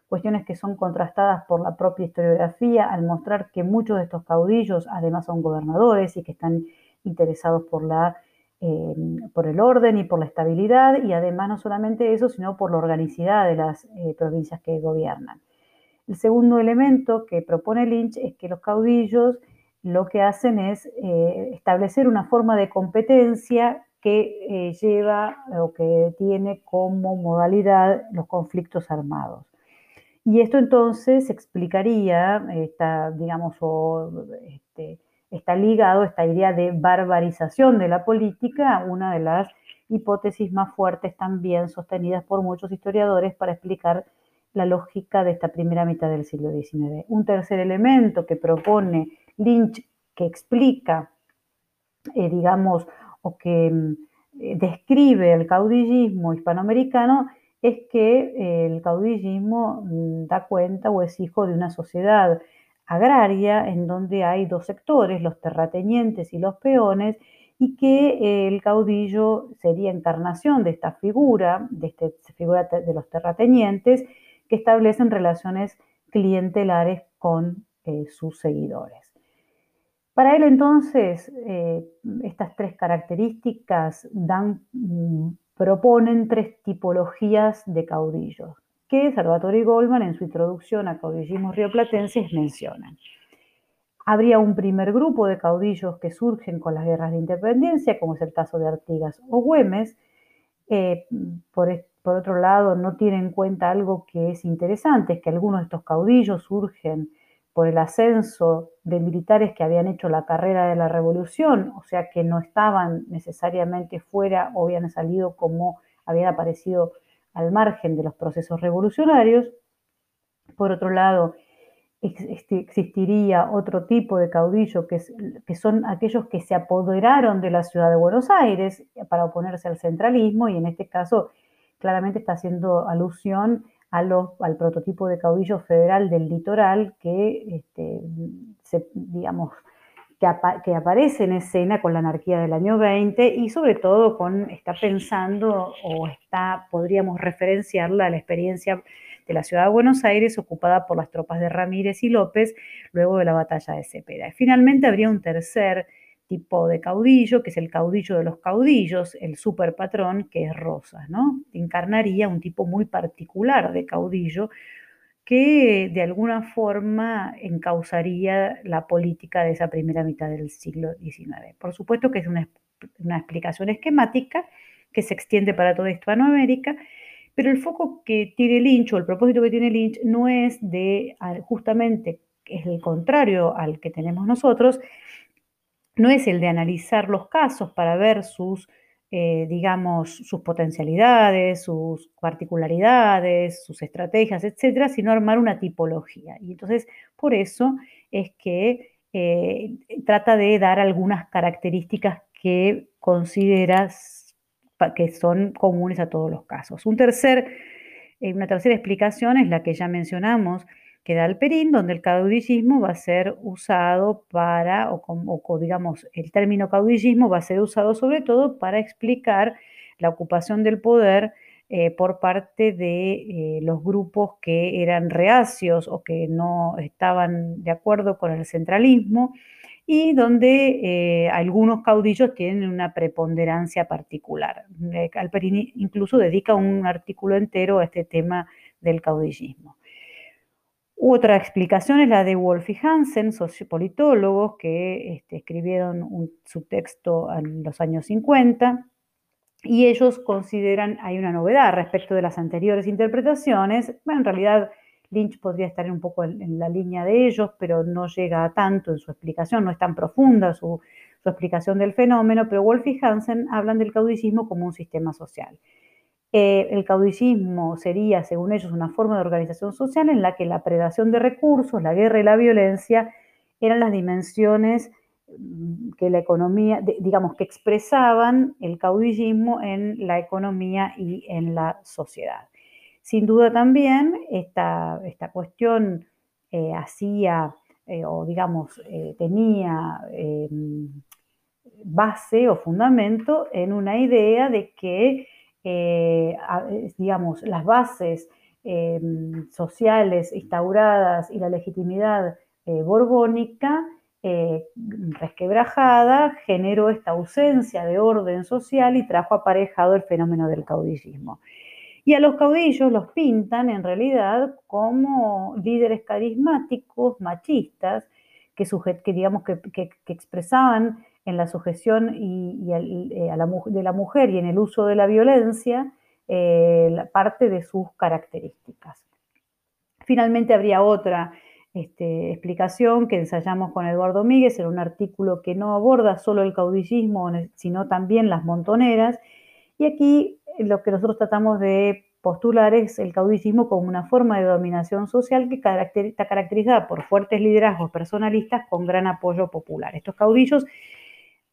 Cuestiones 0.10 0.46
que 0.46 0.56
son 0.56 0.76
contrastadas 0.76 1.46
por 1.46 1.62
la 1.62 1.76
propia 1.78 2.08
historiografía 2.08 2.90
al 2.90 3.04
mostrar 3.04 3.52
que 3.52 3.64
muchos 3.64 3.98
de 3.98 4.04
estos 4.06 4.24
caudillos 4.24 4.88
además 4.90 5.26
son 5.26 5.42
gobernadores 5.42 6.18
y 6.18 6.24
que 6.24 6.32
están 6.32 6.64
interesados 7.04 7.64
por, 7.70 7.84
la, 7.84 8.18
eh, 8.60 8.96
por 9.34 9.48
el 9.48 9.60
orden 9.60 9.98
y 9.98 10.06
por 10.06 10.20
la 10.20 10.26
estabilidad 10.26 11.04
y 11.04 11.14
además 11.14 11.50
no 11.50 11.58
solamente 11.58 12.14
eso, 12.14 12.30
sino 12.30 12.58
por 12.58 12.72
la 12.72 12.78
organicidad 12.78 13.48
de 13.48 13.56
las 13.56 13.86
eh, 13.86 14.16
provincias 14.18 14.60
que 14.62 14.80
gobiernan. 14.80 15.40
El 16.08 16.16
segundo 16.16 16.60
elemento 16.60 17.26
que 17.26 17.42
propone 17.42 17.86
Lynch 17.86 18.18
es 18.18 18.36
que 18.36 18.48
los 18.48 18.62
caudillos 18.62 19.38
lo 19.84 20.08
que 20.08 20.22
hacen 20.22 20.60
es 20.60 20.86
eh, 20.86 21.52
establecer 21.54 22.08
una 22.08 22.26
forma 22.26 22.56
de 22.56 22.70
competencia 22.70 23.86
que 24.02 24.70
eh, 24.70 24.74
lleva 24.74 25.38
o 25.60 25.74
que 25.74 26.14
tiene 26.18 26.62
como 26.64 27.16
modalidad 27.16 28.04
los 28.12 28.28
conflictos 28.28 28.90
armados. 28.90 29.46
Y 30.24 30.42
esto 30.42 30.58
entonces 30.58 31.30
explicaría, 31.30 32.46
está, 32.54 33.12
digamos, 33.12 33.56
este, 34.44 35.00
está 35.32 35.56
ligado 35.56 36.04
esta 36.04 36.26
idea 36.26 36.54
de 36.54 36.72
barbarización 36.72 37.80
de 37.80 37.88
la 37.88 38.04
política, 38.04 38.84
una 38.86 39.14
de 39.14 39.20
las 39.20 39.48
hipótesis 39.90 40.52
más 40.52 40.76
fuertes 40.76 41.16
también 41.16 41.70
sostenidas 41.70 42.24
por 42.26 42.42
muchos 42.42 42.72
historiadores 42.72 43.36
para 43.36 43.54
explicar 43.54 44.06
la 44.58 44.66
lógica 44.66 45.24
de 45.24 45.32
esta 45.32 45.50
primera 45.50 45.86
mitad 45.86 46.10
del 46.10 46.26
siglo 46.26 46.52
XIX. 46.52 47.06
Un 47.08 47.24
tercer 47.24 47.60
elemento 47.60 48.26
que 48.26 48.36
propone 48.36 49.08
Lynch, 49.38 49.88
que 50.16 50.26
explica, 50.26 51.12
eh, 52.16 52.30
digamos, 52.30 52.88
o 53.22 53.38
que 53.38 53.70
mm, 53.72 53.94
eh, 54.40 54.58
describe 54.58 55.34
el 55.34 55.48
caudillismo 55.48 56.34
hispanoamericano, 56.34 57.28
es 57.62 57.82
que 57.92 58.20
eh, 58.20 58.66
el 58.66 58.82
caudillismo 58.82 59.84
mm, 59.84 60.28
da 60.28 60.48
cuenta 60.48 60.90
o 60.90 61.02
es 61.02 61.20
hijo 61.20 61.48
de 61.48 61.54
una 61.54 61.70
sociedad 61.70 62.42
agraria 62.86 63.68
en 63.68 63.86
donde 63.88 64.24
hay 64.24 64.46
dos 64.46 64.66
sectores, 64.66 65.22
los 65.22 65.40
terratenientes 65.40 66.34
y 66.34 66.40
los 66.40 66.56
peones, 66.56 67.18
y 67.60 67.76
que 67.76 68.48
el 68.48 68.62
caudillo 68.62 69.50
sería 69.62 69.92
encarnación 69.92 70.64
de 70.64 70.70
esta 70.70 70.92
figura, 70.94 71.68
de 71.72 71.88
esta 71.88 72.34
figura 72.34 72.64
de 72.64 72.94
los 72.94 73.10
terratenientes, 73.10 74.06
que 74.48 74.56
establecen 74.56 75.12
relaciones 75.12 75.78
clientelares 76.12 77.04
con 77.18 77.66
eh, 77.86 78.06
sus 78.08 78.40
seguidores. 78.40 79.14
Para 80.14 80.36
él 80.36 80.44
entonces, 80.44 81.32
eh, 81.46 81.86
estas 82.24 82.56
tres 82.56 82.76
características 82.76 84.10
dan, 84.12 84.62
mm, 84.74 85.30
proponen 85.56 86.28
tres 86.28 86.62
tipologías 86.64 87.64
de 87.68 87.86
caudillos, 87.86 88.56
que 88.88 89.14
Salvatore 89.14 89.64
Goldman 89.64 90.02
en 90.02 90.16
su 90.16 90.24
introducción 90.24 90.88
a 90.88 91.00
caudillismos 91.00 91.56
rioplatenses 91.56 92.34
mencionan. 92.34 92.98
Habría 94.08 94.40
un 94.40 94.56
primer 94.56 94.92
grupo 94.94 95.28
de 95.28 95.38
caudillos 95.38 96.00
que 96.00 96.12
surgen 96.12 96.60
con 96.60 96.74
las 96.74 96.86
guerras 96.86 97.12
de 97.12 97.18
independencia, 97.18 98.00
como 98.00 98.16
es 98.16 98.22
el 98.22 98.34
caso 98.34 98.58
de 98.58 98.68
Artigas 98.68 99.22
o 99.30 99.42
Güemes. 99.42 99.98
Eh, 100.70 101.06
por, 101.54 101.70
por 102.08 102.16
otro 102.16 102.40
lado, 102.40 102.78
no 102.78 102.96
tiene 102.96 103.18
en 103.18 103.32
cuenta 103.32 103.70
algo 103.70 104.06
que 104.10 104.32
es 104.32 104.46
interesante, 104.46 105.12
es 105.12 105.22
que 105.22 105.30
algunos 105.30 105.60
de 105.60 105.64
estos 105.66 105.84
caudillos 105.84 106.42
surgen 106.44 107.10
por 107.52 107.68
el 107.68 107.78
ascenso 107.78 108.70
de 108.86 109.02
militares 109.02 109.54
que 109.54 109.62
habían 109.62 109.88
hecho 109.88 110.08
la 110.08 110.26
carrera 110.26 110.70
de 110.70 110.78
la 110.78 110.88
revolución, 110.88 111.74
o 111.76 111.84
sea 111.84 112.10
que 112.10 112.24
no 112.24 112.40
estaban 112.40 113.04
necesariamente 113.10 114.00
fuera 114.00 114.52
o 114.56 114.64
habían 114.64 114.90
salido 114.90 115.36
como 115.36 115.82
habían 116.06 116.34
aparecido 116.34 116.94
al 117.34 117.52
margen 117.52 117.98
de 117.98 118.04
los 118.04 118.16
procesos 118.16 118.62
revolucionarios. 118.62 119.50
Por 120.56 120.72
otro 120.72 120.90
lado, 120.90 121.36
este, 122.02 122.58
existiría 122.58 123.52
otro 123.52 123.86
tipo 123.86 124.18
de 124.18 124.30
caudillo 124.30 124.88
que, 124.88 125.02
que, 125.46 125.56
son 125.56 125.84
aquellos 125.86 126.30
que 126.30 126.40
se 126.40 126.56
apoderaron 126.56 127.42
de 127.42 127.52
la 127.52 127.64
ciudad 127.64 127.90
de 127.90 127.98
Buenos 127.98 128.30
Aires 128.30 128.86
para 129.10 129.26
oponerse 129.26 129.68
al 129.68 129.78
centralismo 129.78 130.48
y 130.48 130.56
en 130.56 130.68
este 130.68 130.88
caso 130.88 131.32
claramente 131.80 132.20
está 132.20 132.34
haciendo 132.34 132.88
alusión 132.88 133.66
al 133.90 134.58
prototipo 134.58 135.08
de 135.08 135.18
caudillo 135.18 135.60
federal 135.60 136.10
del 136.10 136.28
litoral 136.28 136.96
que, 137.00 137.56
este, 137.56 138.02
digamos, 138.94 139.54
que, 140.20 140.76
aparece 140.76 141.26
en 141.26 141.34
escena 141.34 141.82
con 141.82 141.94
la 141.94 142.00
anarquía 142.00 142.40
del 142.40 142.54
año 142.54 142.78
20 142.78 143.36
y 143.36 143.50
sobre 143.50 143.76
todo 143.76 144.18
con, 144.18 144.50
está 144.50 144.74
pensando 144.74 145.74
o 145.84 146.08
está, 146.08 146.68
podríamos 146.72 147.20
referenciarla 147.20 148.08
a 148.08 148.10
la 148.10 148.18
experiencia 148.18 148.84
de 149.28 149.34
la 149.34 149.44
ciudad 149.44 149.66
de 149.66 149.70
Buenos 149.70 150.04
Aires 150.06 150.38
ocupada 150.38 150.88
por 150.88 150.98
las 150.98 151.12
tropas 151.12 151.40
de 151.40 151.50
Ramírez 151.50 152.04
y 152.04 152.10
López 152.10 152.56
luego 152.94 153.18
de 153.18 153.26
la 153.26 153.34
batalla 153.34 153.76
de 153.76 153.84
Cepeda. 153.84 154.32
Finalmente 154.32 154.88
habría 154.88 155.10
un 155.10 155.22
tercer 155.22 155.88
tipo 156.28 156.68
de 156.68 156.80
caudillo, 156.80 157.42
que 157.42 157.50
es 157.50 157.58
el 157.58 157.70
caudillo 157.70 158.18
de 158.18 158.24
los 158.24 158.40
caudillos, 158.40 159.16
el 159.20 159.38
superpatrón, 159.38 160.30
que 160.30 160.46
es 160.46 160.56
Rosas, 160.56 161.10
¿no? 161.10 161.42
Encarnaría 161.54 162.28
un 162.28 162.42
tipo 162.42 162.66
muy 162.66 162.86
particular 162.86 163.74
de 163.74 163.86
caudillo 163.86 164.50
que 165.28 165.92
de 165.94 166.02
alguna 166.02 166.42
forma 166.42 167.36
encauzaría 167.42 168.60
la 168.64 168.88
política 168.88 169.44
de 169.44 169.52
esa 169.52 169.70
primera 169.70 170.04
mitad 170.04 170.30
del 170.30 170.50
siglo 170.50 170.94
XIX. 171.02 171.54
Por 171.58 171.74
supuesto 171.74 172.12
que 172.12 172.20
es 172.20 172.28
una, 172.28 172.48
una 173.00 173.18
explicación 173.18 173.70
esquemática 173.70 174.46
que 174.94 175.02
se 175.02 175.14
extiende 175.14 175.54
para 175.54 175.76
toda 175.76 175.92
Hispanoamérica, 175.92 176.78
pero 177.36 177.52
el 177.52 177.58
foco 177.58 178.04
que 178.04 178.34
tiene 178.36 178.62
Lynch 178.62 178.94
o 178.94 178.98
el 178.98 179.06
propósito 179.06 179.42
que 179.42 179.52
tiene 179.52 179.70
Lynch 179.70 180.00
no 180.04 180.28
es 180.28 180.58
de 180.62 181.16
justamente, 181.44 182.20
es 182.46 182.66
el 182.66 182.80
contrario 182.80 183.56
al 183.56 183.80
que 183.80 183.90
tenemos 183.92 184.26
nosotros, 184.26 184.80
no 185.98 186.10
es 186.10 186.28
el 186.28 186.40
de 186.40 186.48
analizar 186.48 187.10
los 187.10 187.28
casos 187.28 187.72
para 187.74 187.96
ver 187.98 188.24
sus, 188.24 188.70
eh, 189.12 189.46
digamos, 189.50 190.16
sus 190.16 190.42
potencialidades, 190.42 191.64
sus 191.64 192.10
particularidades, 192.20 193.66
sus 193.66 193.82
estrategias, 193.82 194.44
etcétera, 194.44 194.90
sino 194.90 195.12
armar 195.12 195.40
una 195.40 195.60
tipología. 195.60 196.38
Y 196.40 196.52
entonces, 196.52 196.88
por 197.16 197.34
eso 197.34 197.76
es 198.12 198.32
que 198.38 198.98
eh, 199.14 199.76
trata 200.06 200.38
de 200.38 200.60
dar 200.60 200.80
algunas 200.80 201.30
características 201.30 202.22
que 202.42 202.90
consideras 203.00 204.36
que 204.96 205.10
son 205.10 205.54
comunes 205.54 206.00
a 206.00 206.10
todos 206.10 206.30
los 206.30 206.46
casos. 206.46 206.86
Un 206.86 206.98
tercer, 206.98 207.48
eh, 208.20 208.34
una 208.34 208.48
tercera 208.48 208.76
explicación 208.76 209.38
es 209.38 209.48
la 209.48 209.64
que 209.64 209.74
ya 209.74 209.88
mencionamos, 209.88 210.66
queda 211.08 211.24
Alperín, 211.24 211.72
donde 211.72 211.94
el 211.94 212.02
caudillismo 212.02 212.82
va 212.82 212.90
a 212.90 212.96
ser 212.96 213.38
usado 213.42 214.26
para, 214.30 214.92
o, 214.92 215.58
digamos, 215.58 216.06
el 216.12 216.34
término 216.34 216.70
caudillismo 216.70 217.30
va 217.30 217.38
a 217.38 217.42
ser 217.42 217.62
usado 217.62 217.96
sobre 217.96 218.20
todo 218.20 218.60
para 218.60 218.80
explicar 218.80 219.56
la 220.00 220.10
ocupación 220.10 220.64
del 220.64 220.82
poder 220.82 221.32
eh, 221.70 221.92
por 221.92 222.20
parte 222.20 222.74
de 222.74 223.14
eh, 223.14 223.60
los 223.62 223.82
grupos 223.82 224.32
que 224.42 224.84
eran 224.84 225.10
reacios 225.10 225.88
o 225.88 226.04
que 226.04 226.28
no 226.28 226.76
estaban 226.78 227.64
de 227.64 227.72
acuerdo 227.72 228.18
con 228.18 228.34
el 228.34 228.46
centralismo 228.46 229.34
y 229.86 230.14
donde 230.14 230.82
eh, 230.84 231.30
algunos 231.30 231.84
caudillos 231.84 232.36
tienen 232.36 232.68
una 232.68 232.94
preponderancia 232.94 233.88
particular. 233.88 234.66
Alperín 235.14 235.72
incluso 235.76 236.18
dedica 236.18 236.54
un 236.54 236.86
artículo 236.86 237.38
entero 237.38 237.80
a 237.80 237.86
este 237.86 238.04
tema 238.04 238.46
del 238.82 239.02
caudillismo. 239.02 239.78
Otra 241.00 241.36
explicación 241.36 242.00
es 242.00 242.10
la 242.10 242.24
de 242.24 242.36
Wolf 242.36 242.72
y 242.72 242.78
Hansen, 242.82 243.32
sociopolitólogos 243.32 244.58
que 244.58 245.14
este, 245.14 245.38
escribieron 245.38 246.02
un 246.02 246.32
subtexto 246.44 247.32
en 247.32 247.62
los 247.62 247.80
años 247.80 248.08
50 248.08 248.88
y 249.62 249.86
ellos 249.86 250.18
consideran, 250.18 250.98
hay 251.02 251.20
una 251.20 251.32
novedad 251.32 251.74
respecto 251.74 252.16
de 252.16 252.24
las 252.24 252.40
anteriores 252.40 252.88
interpretaciones, 252.88 253.96
bueno, 254.06 254.22
en 254.22 254.26
realidad 254.26 254.72
Lynch 255.12 255.40
podría 255.40 255.68
estar 255.68 255.90
un 255.92 256.02
poco 256.02 256.24
en, 256.24 256.58
la 256.58 256.68
línea 256.68 257.06
de 257.06 257.28
ellos, 257.28 257.52
pero 257.60 257.84
no 257.84 258.08
llega 258.08 258.44
a 258.44 258.54
tanto 258.54 258.92
en 258.92 258.98
su 258.98 259.12
explicación, 259.12 259.66
no 259.66 259.72
es 259.72 259.78
tan 259.78 259.94
profunda 259.94 260.56
su, 260.56 260.82
su 261.22 261.30
explicación 261.30 261.78
del 261.78 261.94
fenómeno, 261.94 262.48
pero 262.50 262.64
Wolf 262.64 262.88
y 262.88 263.00
Hansen 263.02 263.48
hablan 263.52 263.78
del 263.78 263.94
caudillismo 263.94 264.50
como 264.50 264.66
un 264.66 264.74
sistema 264.74 265.14
social. 265.14 265.60
Eh, 266.34 266.68
el 266.72 266.84
caudillismo 266.84 267.78
sería, 267.78 268.24
según 268.24 268.52
ellos, 268.52 268.72
una 268.72 268.90
forma 268.90 269.16
de 269.16 269.22
organización 269.22 269.72
social 269.72 270.10
en 270.10 270.22
la 270.22 270.36
que 270.36 270.46
la 270.46 270.64
predación 270.64 271.12
de 271.12 271.20
recursos, 271.20 271.82
la 271.82 271.94
guerra 271.94 272.20
y 272.20 272.24
la 272.24 272.36
violencia 272.36 273.14
eran 273.62 273.80
las 273.80 273.92
dimensiones 273.94 274.92
mm, 275.38 275.92
que 275.98 276.10
la 276.10 276.20
economía, 276.20 276.82
digamos, 277.00 277.36
que 277.36 277.46
expresaban 277.46 278.56
el 278.60 278.78
caudillismo 278.78 279.62
en 279.62 280.06
la 280.06 280.20
economía 280.20 280.94
y 280.98 281.26
en 281.30 281.56
la 281.56 281.80
sociedad. 281.84 282.50
Sin 283.02 283.26
duda 283.26 283.52
también 283.54 284.14
esta, 284.30 285.00
esta 285.06 285.32
cuestión 285.32 286.08
eh, 286.52 286.74
hacía, 286.74 287.56
eh, 287.86 288.04
o 288.06 288.26
digamos, 288.26 288.82
tenía 289.18 290.02
base 291.86 292.50
o 292.50 292.58
fundamento 292.58 293.48
en 293.54 293.72
una 293.72 293.98
idea 293.98 294.50
de 294.50 294.74
que 294.74 295.28
eh, 295.70 296.38
digamos, 296.98 297.42
las 297.42 297.66
bases 297.66 298.30
eh, 298.64 299.02
sociales 299.52 300.32
instauradas 300.34 301.30
y 301.30 301.40
la 301.40 301.50
legitimidad 301.50 302.38
eh, 302.66 302.82
borbónica 302.84 303.86
resquebrajada 305.22 306.36
generó 306.46 306.90
esta 306.90 307.12
ausencia 307.12 307.86
de 307.86 307.98
orden 307.98 308.44
social 308.44 308.98
y 308.98 309.08
trajo 309.08 309.36
aparejado 309.36 309.96
el 309.96 310.04
fenómeno 310.04 310.50
del 310.50 310.66
caudillismo. 310.66 311.40
Y 312.04 312.14
a 312.14 312.20
los 312.20 312.36
caudillos 312.36 312.92
los 312.92 313.12
pintan 313.12 313.70
en 313.70 313.84
realidad 313.84 314.56
como 314.68 315.56
líderes 315.64 316.04
carismáticos, 316.04 317.22
machistas, 317.22 318.10
que, 318.54 318.66
que 319.04 319.14
digamos 319.14 319.44
que, 319.44 319.62
que 319.72 320.14
expresaban 320.14 321.06
en 321.28 321.36
la 321.36 321.48
sujeción 321.48 322.16
y, 322.16 322.72
eh, 322.72 323.32
de 323.66 323.84
la 323.84 323.92
mujer 323.92 324.30
y 324.30 324.38
en 324.38 324.46
el 324.46 324.58
uso 324.58 324.86
de 324.86 324.96
la 324.96 325.08
violencia 325.08 325.92
eh, 326.30 326.96
parte 327.12 327.50
de 327.50 327.64
sus 327.64 327.92
características. 327.98 329.06
Finalmente 330.06 330.54
habría 330.54 330.82
otra 330.82 331.34
este, 331.74 332.32
explicación 332.32 333.10
que 333.10 333.18
ensayamos 333.18 333.74
con 333.74 333.86
Eduardo 333.86 334.24
Míguez 334.24 334.58
en 334.60 334.68
un 334.68 334.80
artículo 334.80 335.42
que 335.42 335.54
no 335.54 335.76
aborda 335.76 336.18
solo 336.18 336.44
el 336.44 336.54
caudillismo, 336.54 337.30
sino 337.56 337.90
también 337.90 338.30
las 338.30 338.46
montoneras. 338.46 339.20
Y 339.78 339.86
aquí 339.86 340.40
lo 340.60 340.82
que 340.82 340.92
nosotros 340.92 341.18
tratamos 341.18 341.60
de 341.60 342.06
postular 342.22 342.74
es 342.74 343.00
el 343.00 343.12
caudillismo 343.12 343.68
como 343.68 343.86
una 343.86 344.08
forma 344.08 344.40
de 344.40 344.46
dominación 344.46 345.08
social 345.08 345.50
que 345.50 345.56
está 345.56 346.26
caracterizada 346.26 346.88
por 346.88 347.04
fuertes 347.04 347.42
liderazgos 347.42 347.92
personalistas 347.92 348.66
con 348.70 348.86
gran 348.86 349.08
apoyo 349.08 349.50
popular. 349.50 349.94
Estos 349.94 350.16
caudillos 350.16 350.66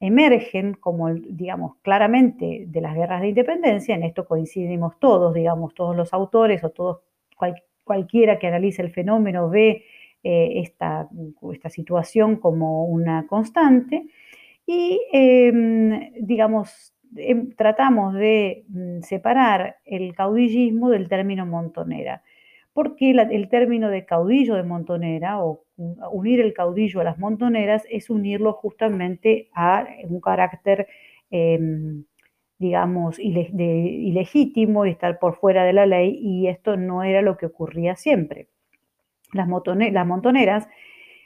emergen 0.05 0.75
como, 0.75 1.13
digamos, 1.13 1.77
claramente 1.83 2.65
de 2.69 2.81
las 2.81 2.95
guerras 2.95 3.21
de 3.23 3.29
independencia, 3.29 3.95
en 3.95 4.05
esto 4.05 4.27
coincidimos 4.27 4.99
todos, 5.01 5.35
digamos, 5.35 5.75
todos 5.75 5.97
los 5.97 6.13
autores 6.13 6.63
o 6.65 6.71
todos, 6.71 7.01
cualquiera 7.85 8.39
que 8.39 8.47
analice 8.49 8.83
el 8.83 8.91
fenómeno 8.91 9.49
ve 9.51 9.85
eh, 10.23 10.61
esta, 10.63 11.09
esta 11.53 11.69
situación 11.71 12.37
como 12.37 12.87
una 12.87 13.27
constante, 13.27 14.07
Y, 14.67 15.01
em, 15.13 16.13
digamos, 16.21 16.95
em, 17.17 17.51
tratamos 17.57 18.15
de 18.15 18.65
mm, 18.69 19.03
separar 19.03 19.79
el 19.85 20.15
caudillismo 20.15 20.91
del 20.91 21.09
término 21.09 21.47
montonera, 21.47 22.23
porque 22.75 23.13
el 23.13 23.49
término 23.49 23.89
de 23.89 24.05
caudillo 24.05 24.57
de 24.57 24.65
montonera 24.65 25.43
o 25.43 25.63
unir 26.13 26.41
el 26.41 26.53
caudillo 26.53 27.01
a 27.01 27.05
las 27.05 27.19
montoneras 27.19 27.85
es 27.89 28.11
unirlo 28.11 28.53
justamente 28.53 29.49
a 29.55 29.87
un 30.09 30.21
carácter, 30.21 30.89
em, 31.31 32.05
digamos, 32.59 33.19
ilegítimo 33.21 34.87
y 34.87 34.91
estar 34.91 35.21
por 35.21 35.37
fuera 35.37 35.65
de 35.65 35.73
la 35.73 35.87
ley, 35.87 36.19
y 36.21 36.49
esto 36.49 36.77
no 36.77 37.05
era 37.05 37.23
lo 37.23 37.37
que 37.37 37.47
ocurría 37.47 37.95
siempre. 37.95 38.49
Las, 39.33 39.49
montoneras 39.49 40.69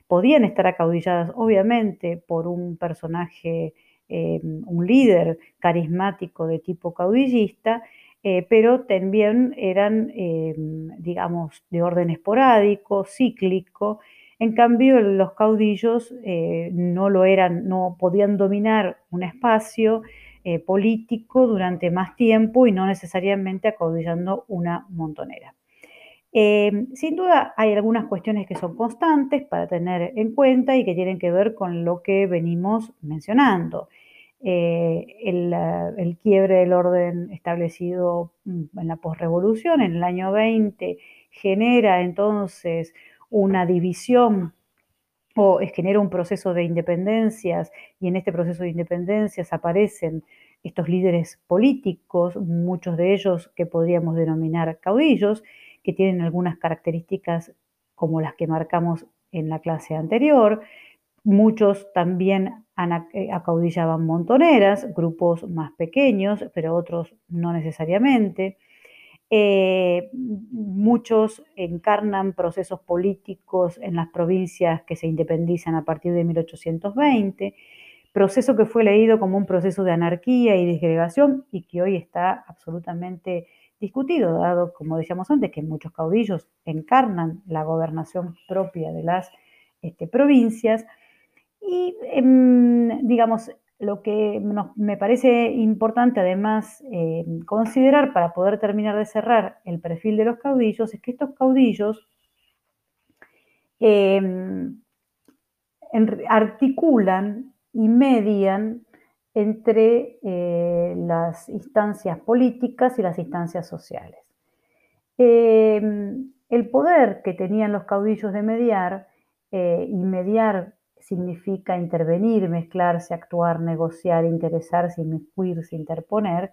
podían 0.07 0.45
estar 0.45 0.67
acaudilladas, 0.67 1.33
obviamente, 1.35 2.19
por 2.19 2.47
un 2.47 2.77
personaje, 2.77 3.75
eh, 4.09 4.41
un 4.43 4.87
líder 4.87 5.39
carismático 5.61 6.47
de 6.47 6.59
tipo 6.59 6.95
caudillista, 6.95 7.83
eh, 8.23 8.47
pero 8.49 8.83
también 8.83 9.55
eran, 9.57 10.11
eh, 10.15 10.55
digamos, 10.99 11.65
de 11.71 11.83
orden 11.83 12.11
esporádico, 12.11 13.05
cíclico. 13.05 14.01
En 14.39 14.55
cambio, 14.55 15.01
los 15.01 15.33
caudillos 15.33 16.15
no 16.73 17.11
lo 17.11 17.25
eran, 17.25 17.67
no 17.67 17.97
podían 17.99 18.37
dominar 18.37 18.99
un 19.11 19.25
espacio 19.25 20.03
político 20.65 21.49
durante 21.49 21.91
más 21.91 22.15
tiempo 22.15 22.69
y 22.69 22.73
no 22.73 22.87
necesariamente 22.87 23.67
acaudillando 23.67 24.45
una 24.47 24.87
montonera. 24.91 25.55
Eh, 26.33 26.87
sin 26.95 27.17
duda 27.17 27.55
hay 27.57 27.73
algunas 27.73 28.05
cuestiones 28.07 28.47
que 28.47 28.55
son 28.55 28.77
constantes 28.77 29.45
para 29.45 29.67
tener 29.67 30.13
en 30.17 30.35
cuenta 30.35 30.77
y 30.77 30.85
que 30.85 30.95
tienen 30.95 31.19
que 31.19 31.31
ver 31.31 31.55
con 31.55 31.85
lo 31.85 32.03
que 32.03 32.27
venimos 32.27 32.93
mencionando. 33.01 33.89
Eh, 34.41 35.17
el, 35.25 36.17
quiebre 36.23 36.57
del 36.57 36.73
orden 36.73 37.33
establecido 37.33 38.33
mm, 38.45 38.79
en 38.79 38.89
la 38.89 38.97
posrevolución, 38.97 39.81
en 39.81 39.97
el 39.97 40.05
año 40.05 40.31
20, 40.31 40.99
genera 41.31 42.03
entonces 42.03 42.95
una 43.31 43.67
división 43.67 44.55
o 45.35 45.61
genera 45.75 46.01
un 46.01 46.11
proceso 46.11 46.55
de 46.55 46.65
independencias 46.65 47.71
y 48.01 48.09
en 48.09 48.17
este 48.17 48.33
proceso 48.33 48.63
de 48.63 48.71
independencias 48.71 49.53
aparecen 49.53 50.25
estos 50.63 50.89
líderes 50.89 51.41
políticos, 51.47 52.37
muchos 52.37 52.97
de 52.97 53.15
ellos 53.15 53.51
que 53.55 53.67
podríamos 53.67 54.17
denominar 54.17 54.79
caudillos, 54.81 55.43
que 55.83 55.93
tienen 55.93 56.21
algunas 56.21 56.59
características 56.59 57.53
como 57.95 58.21
las 58.21 58.35
que 58.35 58.47
marcamos 58.47 59.07
en 59.33 59.49
la 59.49 59.61
clase 59.61 59.95
anterior. 59.95 60.63
Muchos 61.29 61.93
también 61.93 62.65
eh, 63.13 63.31
acaudillaban 63.31 64.07
montoneras, 64.07 64.87
grupos 64.95 65.47
más 65.47 65.73
pequeños, 65.73 66.43
pero 66.55 66.75
otros 66.75 67.15
no 67.29 67.53
necesariamente. 67.53 68.57
Eh, 69.29 70.09
muchos 70.15 71.45
encarnan 71.55 72.33
procesos 72.33 72.81
políticos 72.81 73.79
en 73.83 73.97
las 73.97 74.09
provincias 74.09 74.85
que 74.85 74.97
se 74.97 75.07
independizan 75.07 75.75
a 75.75 75.85
partir 75.85 76.15
de 76.15 76.25
1820, 76.25 77.55
proceso 78.11 78.57
que 78.57 78.65
fue 78.65 78.83
leído 78.83 79.21
como 79.21 79.37
un 79.37 79.45
proceso 79.45 79.85
de 79.85 79.93
anarquía 79.93 80.57
y 80.57 80.65
disgregación 80.65 81.45
y 81.53 81.65
que 81.65 81.83
hoy 81.83 81.97
está 81.97 82.43
absolutamente 82.49 83.49
discutido, 83.79 84.39
dado, 84.39 84.73
como 84.73 84.97
decíamos 84.97 85.31
antes, 85.31 85.51
que 85.51 85.61
muchos 85.61 85.93
caudillos 85.93 86.49
encarnan 86.65 87.43
la 87.47 87.65
gobernación 87.65 88.35
propia 88.49 88.93
de 88.93 89.03
las 89.03 89.31
este, 89.83 90.07
provincias. 90.07 90.87
Y, 91.61 91.97
em, 92.13 93.07
digamos, 93.07 93.51
lo 93.79 94.03
que 94.03 94.41
me 94.77 94.97
parece 94.97 95.51
importante 95.53 96.21
además 96.21 96.83
eh, 96.93 97.25
considerar 97.47 98.13
para 98.13 98.33
poder 98.33 98.59
terminar 98.59 98.97
de 98.97 99.07
cerrar 99.07 99.61
el 99.65 99.81
perfil 99.81 100.17
de 100.17 100.25
los 100.25 100.39
caudillos 100.39 100.93
es 100.95 101.01
que 101.01 101.13
estos 101.13 101.35
caudillos 101.37 102.09
em, 103.79 104.81
articulan 106.29 107.55
y 107.73 107.89
median 107.89 108.85
entre 109.35 110.19
eh, 110.23 110.95
las 110.97 111.49
instancias 111.49 112.19
políticas 112.19 112.99
y 112.99 113.03
las 113.03 113.19
instancias 113.19 113.69
sociales. 113.69 114.19
El 115.17 116.71
poder 116.71 117.21
que 117.23 117.35
tenían 117.35 117.73
los 117.73 117.85
caudillos 117.85 118.33
de 118.33 118.43
mediar, 118.43 119.09
eh, 119.51 119.87
y 119.89 120.05
mediar 120.05 120.75
significa 121.09 121.77
intervenir, 121.77 122.49
mezclarse, 122.49 123.15
actuar, 123.15 123.61
negociar, 123.61 124.25
interesarse, 124.25 125.03
inmiscuirse, 125.03 125.75
interponer, 125.75 126.53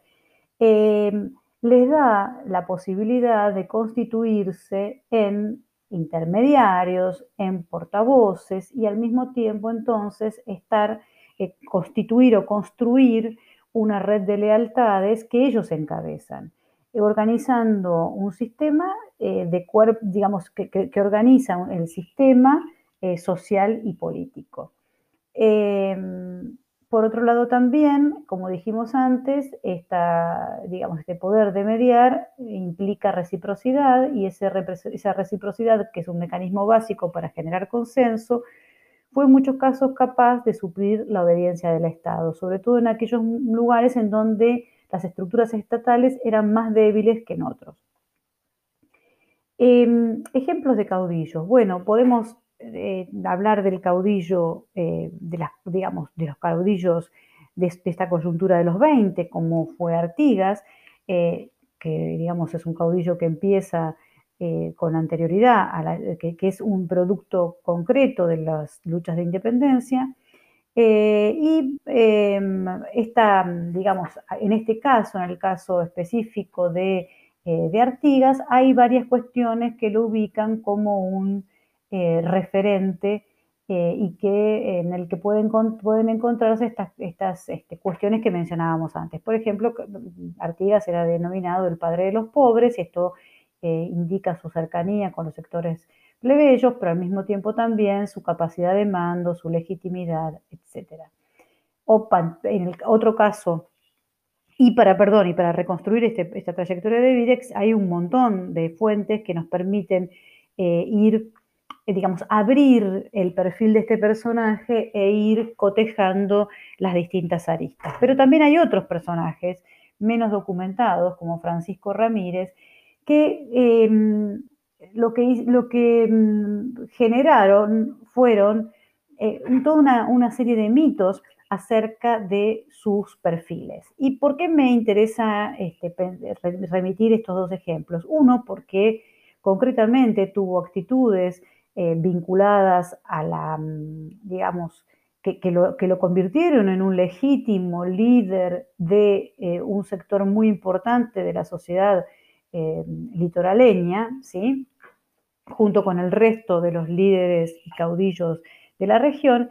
les 0.59 1.89
da 1.89 2.41
la 2.45 2.65
posibilidad 2.65 3.53
de 3.53 3.67
constituirse 3.67 5.03
en 5.11 5.65
intermediarios, 5.89 7.25
en 7.37 7.63
portavoces 7.63 8.73
y 8.73 8.85
al 8.85 8.97
mismo 8.97 9.33
tiempo 9.33 9.69
entonces 9.69 10.41
estar 10.45 11.01
eh, 11.37 11.55
constituir 11.65 12.37
o 12.37 12.45
construir 12.45 13.37
una 13.73 13.99
red 13.99 14.21
de 14.21 14.37
lealtades 14.37 15.25
que 15.25 15.45
ellos 15.45 15.71
encabezan, 15.71 16.53
eh, 16.93 17.01
organizando 17.01 18.07
un 18.07 18.31
sistema 18.31 18.93
eh, 19.19 19.45
de 19.49 19.65
digamos, 20.01 20.49
que, 20.51 20.91
organiza 20.95 21.67
el 21.71 21.87
sistema 21.87 22.63
social 23.17 23.81
y 23.84 23.93
político. 23.93 24.73
Em, 25.34 26.58
por 26.89 27.03
otro 27.03 27.23
lado 27.23 27.47
también, 27.47 28.23
como 28.25 28.47
dijimos 28.47 28.95
antes, 28.95 29.51
digamos, 30.67 30.99
este 30.99 31.15
poder 31.15 31.51
de 31.51 31.63
mediar 31.63 32.29
implica 32.38 33.12
reciprocidad 33.12 34.13
y 34.13 34.25
esa 34.27 35.13
reciprocidad, 35.13 35.89
que 35.93 35.99
es 35.99 36.08
un 36.08 36.19
mecanismo 36.19 36.65
básico 36.65 37.12
para 37.12 37.29
generar 37.29 37.67
consenso, 37.67 38.43
fue 39.12 39.25
en 39.25 39.31
muchos 39.31 39.58
casos 39.58 39.93
capaz 39.93 40.43
de 40.45 40.53
suplir 40.53 41.05
la 41.10 41.23
obediencia 41.23 41.71
del 41.71 41.86
Estado, 41.86 42.34
sobre 42.34 42.60
todo 42.60 42.77
en 42.77 42.88
aquellos 42.88 43.21
lugares 43.23 43.95
en 43.97 44.10
donde 44.10 44.67
las 44.91 45.03
estructuras 45.03 45.53
estatales 45.53 46.19
eran 46.23 46.53
más 46.53 46.73
débiles 46.73 47.25
que 47.25 47.34
en 47.34 47.43
otros. 47.43 47.75
Em, 49.58 50.23
ejemplos 50.34 50.75
de 50.77 50.86
caudillos. 50.86 51.47
Bueno, 51.47 51.86
podemos 51.86 52.36
hablar 53.25 53.63
del 53.63 53.81
caudillo, 53.81 54.65
eh, 54.75 55.09
de, 55.11 55.47
digamos, 55.65 56.09
de 56.15 56.27
los 56.27 56.37
caudillos 56.37 57.11
de, 57.55 57.67
esta 57.85 58.09
coyuntura 58.09 58.57
de 58.57 58.63
los 58.63 58.79
20, 58.79 59.29
como 59.29 59.67
fue 59.77 59.95
Artigas, 59.95 60.63
eh, 61.07 61.49
que 61.79 61.89
digamos 61.89 62.53
es 62.53 62.65
un 62.65 62.73
caudillo 62.73 63.17
que 63.17 63.25
empieza 63.25 63.95
eh, 64.39 64.73
con 64.75 64.95
anterioridad, 64.95 65.69
a 65.71 65.97
que, 66.17 66.35
es 66.41 66.61
un 66.61 66.87
producto 66.87 67.57
concreto 67.61 68.27
de 68.27 68.37
las 68.37 68.81
luchas 68.85 69.15
de 69.15 69.23
independencia. 69.23 70.13
Y 70.77 71.79
esta, 71.85 73.45
digamos, 73.71 74.09
en 74.41 74.51
este 74.51 74.77
caso, 74.79 75.17
en 75.19 75.29
el 75.29 75.37
caso 75.39 75.81
específico 75.81 76.69
de 76.69 77.07
Artigas, 77.79 78.41
hay 78.49 78.73
varias 78.73 79.07
cuestiones 79.07 79.77
que 79.77 79.89
lo 79.89 80.07
ubican 80.07 80.61
como 80.61 81.07
un 81.07 81.45
referente 82.23 83.25
y 83.67 84.17
que, 84.19 84.79
en 84.79 84.93
el 84.93 85.08
que 85.08 85.17
pueden, 85.17 85.49
pueden 85.81 86.10
encontrarse 86.10 86.65
estas, 86.65 86.91
estas 86.99 87.49
este, 87.49 87.77
cuestiones 87.77 88.21
que 88.21 88.29
mencionábamos 88.29 88.95
antes. 88.95 89.21
Por 89.21 89.36
ejemplo, 89.36 89.73
Artigas 90.39 90.88
era 90.88 91.05
denominado 91.05 91.67
el 91.67 91.77
padre 91.77 92.05
de 92.05 92.12
los 92.12 92.29
pobres 92.29 92.77
y 92.77 92.81
esto 92.81 93.13
indica 93.62 94.36
su 94.36 94.49
cercanía 94.49 95.12
con 95.12 95.25
los 95.25 95.34
sectores 95.34 95.88
plebeyos, 96.19 96.75
pero 96.79 96.91
al 96.91 96.97
mismo 96.97 97.25
tiempo 97.25 97.53
también 97.53 98.08
su 98.08 98.23
capacidad 98.23 98.73
de 98.73 98.86
mando, 98.86 99.36
su 99.36 99.49
legitimidad, 99.49 100.41
etc. 100.49 101.03
O 101.86 102.10
en 102.43 102.67
el 102.67 102.75
otro 102.86 103.15
caso, 103.15 103.69
y 104.58 104.71
para, 104.71 104.97
perdón, 104.97 105.27
y 105.27 105.34
para 105.34 105.51
reconstruir 105.51 106.03
este, 106.03 106.32
esta 106.34 106.53
trayectoria 106.53 106.99
de 106.99 107.13
Videx, 107.13 107.55
hay 107.55 107.74
un 107.74 107.89
montón 107.89 108.53
de 108.53 108.69
fuentes 108.72 109.22
que 109.24 109.34
nos 109.34 109.45
permiten 109.45 110.09
eh, 110.57 110.86
ir, 110.88 111.15
eh, 111.15 111.30
digamos, 111.93 112.25
abrir 112.29 113.09
el 113.11 113.33
perfil 113.33 113.73
de 113.73 113.79
este 113.79 113.97
personaje 113.97 114.91
e 114.93 115.11
ir 115.11 115.53
cotejando 115.55 116.49
las 116.79 116.93
distintas 116.95 117.47
aristas. 117.47 117.93
Pero 117.99 118.15
también 118.15 118.41
hay 118.41 118.57
otros 118.57 118.86
personajes 118.86 119.63
menos 119.99 120.31
documentados, 120.31 121.15
como 121.17 121.39
Francisco 121.39 121.93
Ramírez, 121.93 122.53
que 123.05 123.47
em, 123.53 124.43
lo 124.93 125.13
que, 125.13 125.43
lo 125.45 125.69
que 125.69 126.07
mm, 126.09 126.88
generaron 126.97 127.99
fueron 128.05 128.71
eh, 129.17 129.41
toda 129.63 130.07
una, 130.07 130.31
serie 130.31 130.55
de 130.55 130.69
mitos 130.69 131.23
acerca 131.49 132.19
de 132.19 132.65
sus 132.69 133.15
perfiles. 133.17 133.86
¿Y 133.97 134.17
por 134.17 134.36
qué 134.36 134.47
me 134.49 134.71
interesa 134.71 135.55
este, 135.57 135.93
remitir 136.69 137.13
estos 137.13 137.36
dos 137.36 137.51
ejemplos? 137.51 138.05
Uno, 138.09 138.43
porque 138.45 139.03
concretamente 139.41 140.27
tuvo 140.27 140.59
actitudes 140.59 141.43
eh, 141.76 141.93
vinculadas 141.97 142.97
a 143.03 143.23
la, 143.23 143.57
mm, 143.57 144.21
digamos, 144.23 144.86
que, 145.21 145.51
lo, 145.51 145.76
que, 145.76 145.88
lo, 145.88 145.97
convirtieron 145.97 146.69
en 146.69 146.82
un 146.84 146.95
legítimo 146.95 147.84
líder 147.84 148.67
de 148.78 149.34
eh, 149.39 149.59
un 149.59 149.84
sector 149.84 150.23
muy 150.26 150.47
importante 150.47 151.23
de 151.23 151.34
la 151.34 151.45
sociedad 151.45 152.05
eh, 152.53 152.84
litoraleña, 153.13 154.11
¿sí? 154.21 154.67
junto 155.47 155.84
con 155.84 155.99
el 155.99 156.11
resto 156.11 156.61
de 156.61 156.71
los 156.71 156.88
líderes 156.88 157.55
y 157.65 157.71
caudillos 157.71 158.41
de 158.80 158.88
la 158.88 158.99
región, 158.99 159.49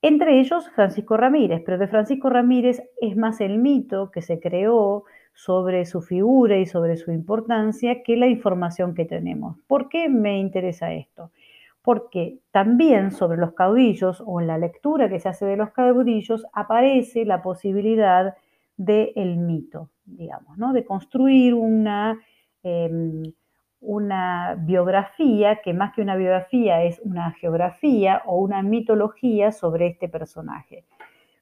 entre 0.00 0.40
ellos 0.40 0.68
Francisco 0.70 1.16
Ramírez, 1.16 1.62
pero 1.64 1.78
de 1.78 1.88
Francisco 1.88 2.28
Ramírez 2.28 2.82
es 3.00 3.16
más 3.16 3.40
el 3.40 3.58
mito 3.58 4.10
que 4.10 4.22
se 4.22 4.40
creó 4.40 5.04
sobre 5.34 5.84
su 5.84 6.02
figura 6.02 6.58
y 6.58 6.66
sobre 6.66 6.96
su 6.96 7.12
importancia 7.12 8.02
que 8.02 8.16
la 8.16 8.26
información 8.26 8.94
que 8.94 9.04
tenemos. 9.04 9.58
¿Por 9.66 9.88
qué 9.88 10.08
me 10.08 10.38
interesa 10.38 10.92
esto? 10.92 11.30
Porque 11.82 12.38
también 12.52 13.10
sobre 13.10 13.38
los 13.38 13.54
caudillos 13.54 14.22
o 14.24 14.40
en 14.40 14.46
la 14.46 14.58
lectura 14.58 15.08
que 15.08 15.18
se 15.18 15.28
hace 15.28 15.46
de 15.46 15.56
los 15.56 15.70
caudillos 15.70 16.46
aparece 16.52 17.24
la 17.24 17.42
posibilidad 17.42 18.36
del 18.76 19.36
mito, 19.36 19.90
digamos, 20.04 20.58
¿no? 20.58 20.72
de 20.72 20.84
construir 20.84 21.54
una, 21.54 22.18
em, 22.62 23.22
una 23.80 24.54
biografía 24.58 25.60
que 25.60 25.74
más 25.74 25.92
que 25.92 26.02
una 26.02 26.16
biografía 26.16 26.84
es 26.84 27.00
una 27.04 27.32
geografía 27.32 28.22
o 28.26 28.38
una 28.40 28.62
mitología 28.62 29.52
sobre 29.52 29.88
este 29.88 30.08
personaje, 30.08 30.84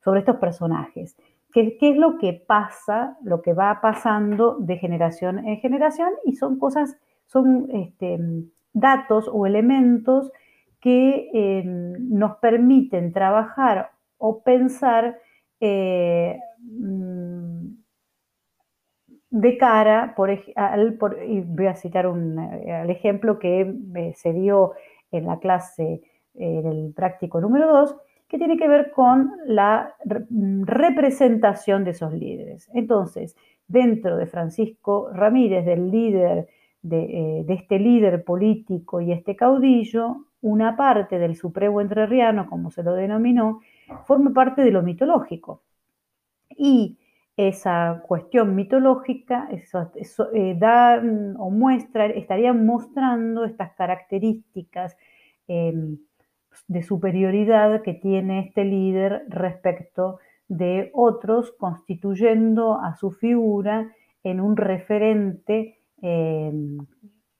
sobre 0.02 0.20
estos 0.20 0.36
personajes. 0.36 1.16
¿Qué, 1.52 1.76
es 1.80 1.96
lo 1.96 2.18
que 2.18 2.32
pasa, 2.32 3.18
lo 3.22 3.42
que 3.42 3.52
va 3.52 3.80
pasando 3.82 4.56
de 4.58 4.76
generación 4.76 5.46
en 5.46 5.58
generación? 5.58 6.10
Y 6.24 6.36
son 6.36 6.58
cosas, 6.58 6.96
son 7.26 7.68
este, 7.72 8.18
datos 8.72 9.28
o 9.32 9.46
elementos 9.46 10.30
que 10.80 11.30
eh, 11.32 11.62
nos 11.64 12.36
permiten 12.38 13.12
trabajar 13.12 13.90
o 14.18 14.42
pensar 14.42 15.18
eh, 15.60 16.38
mm, 16.58 17.66
de 19.30 19.58
cara, 19.58 20.14
por, 20.16 20.30
y 20.30 21.40
voy 21.40 21.66
a 21.66 21.76
citar 21.76 22.06
un, 22.06 22.38
eh, 22.38 22.82
el 22.82 22.90
ejemplo 22.90 23.38
que 23.38 23.72
se 24.16 24.32
dio 24.32 24.72
en 25.12 25.26
la 25.26 25.38
clase 25.38 26.02
del 26.32 26.92
práctico 26.94 27.40
número 27.40 27.72
2, 27.72 27.96
que 28.28 28.38
tiene 28.38 28.56
que 28.56 28.68
ver 28.68 28.92
con 28.92 29.32
la 29.46 29.94
mm, 30.30 30.62
representación 30.64 31.84
de 31.84 31.90
esos 31.90 32.12
líderes. 32.12 32.70
Entonces, 32.72 33.36
dentro 33.66 34.16
de 34.16 34.26
Francisco 34.26 35.10
Ramírez, 35.12 35.66
del 35.66 35.90
líder, 35.90 36.48
de, 36.82 37.40
eh, 37.40 37.46
este 37.48 37.78
líder 37.78 38.24
político 38.24 39.00
y 39.00 39.12
este 39.12 39.36
caudillo, 39.36 40.26
una 40.40 40.76
parte 40.76 41.18
del 41.18 41.36
Supremo 41.36 41.80
Entrerriano, 41.80 42.48
como 42.48 42.70
se 42.70 42.82
lo 42.82 42.94
denominó, 42.94 43.60
forma 44.06 44.32
parte 44.32 44.62
de 44.62 44.70
lo 44.70 44.82
mitológico. 44.82 45.62
Y 46.56 46.98
esa 47.36 48.02
cuestión 48.06 48.54
mitológica 48.54 49.48
eso, 49.50 49.90
eh, 50.34 50.54
da 50.58 51.00
mm, 51.00 51.40
o 51.40 51.50
muestra, 51.50 52.06
estaría 52.06 52.52
mostrando 52.52 53.44
estas 53.44 53.72
características 53.74 54.96
em, 55.48 55.98
de 56.68 56.82
superioridad 56.82 57.82
que 57.82 57.94
tiene 57.94 58.40
este 58.40 58.64
líder 58.64 59.24
respecto 59.28 60.18
de 60.48 60.90
otros, 60.92 61.52
constituyendo 61.52 62.74
a 62.80 62.96
su 62.96 63.12
figura 63.12 63.90
en 64.24 64.40
un 64.40 64.56
referente 64.56 65.79
eh, 66.02 66.52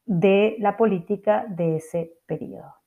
de 0.07 0.57
la 0.59 0.77
política 0.77 1.47
de 1.49 1.77
ese 1.77 2.13
periodo. 2.27 2.80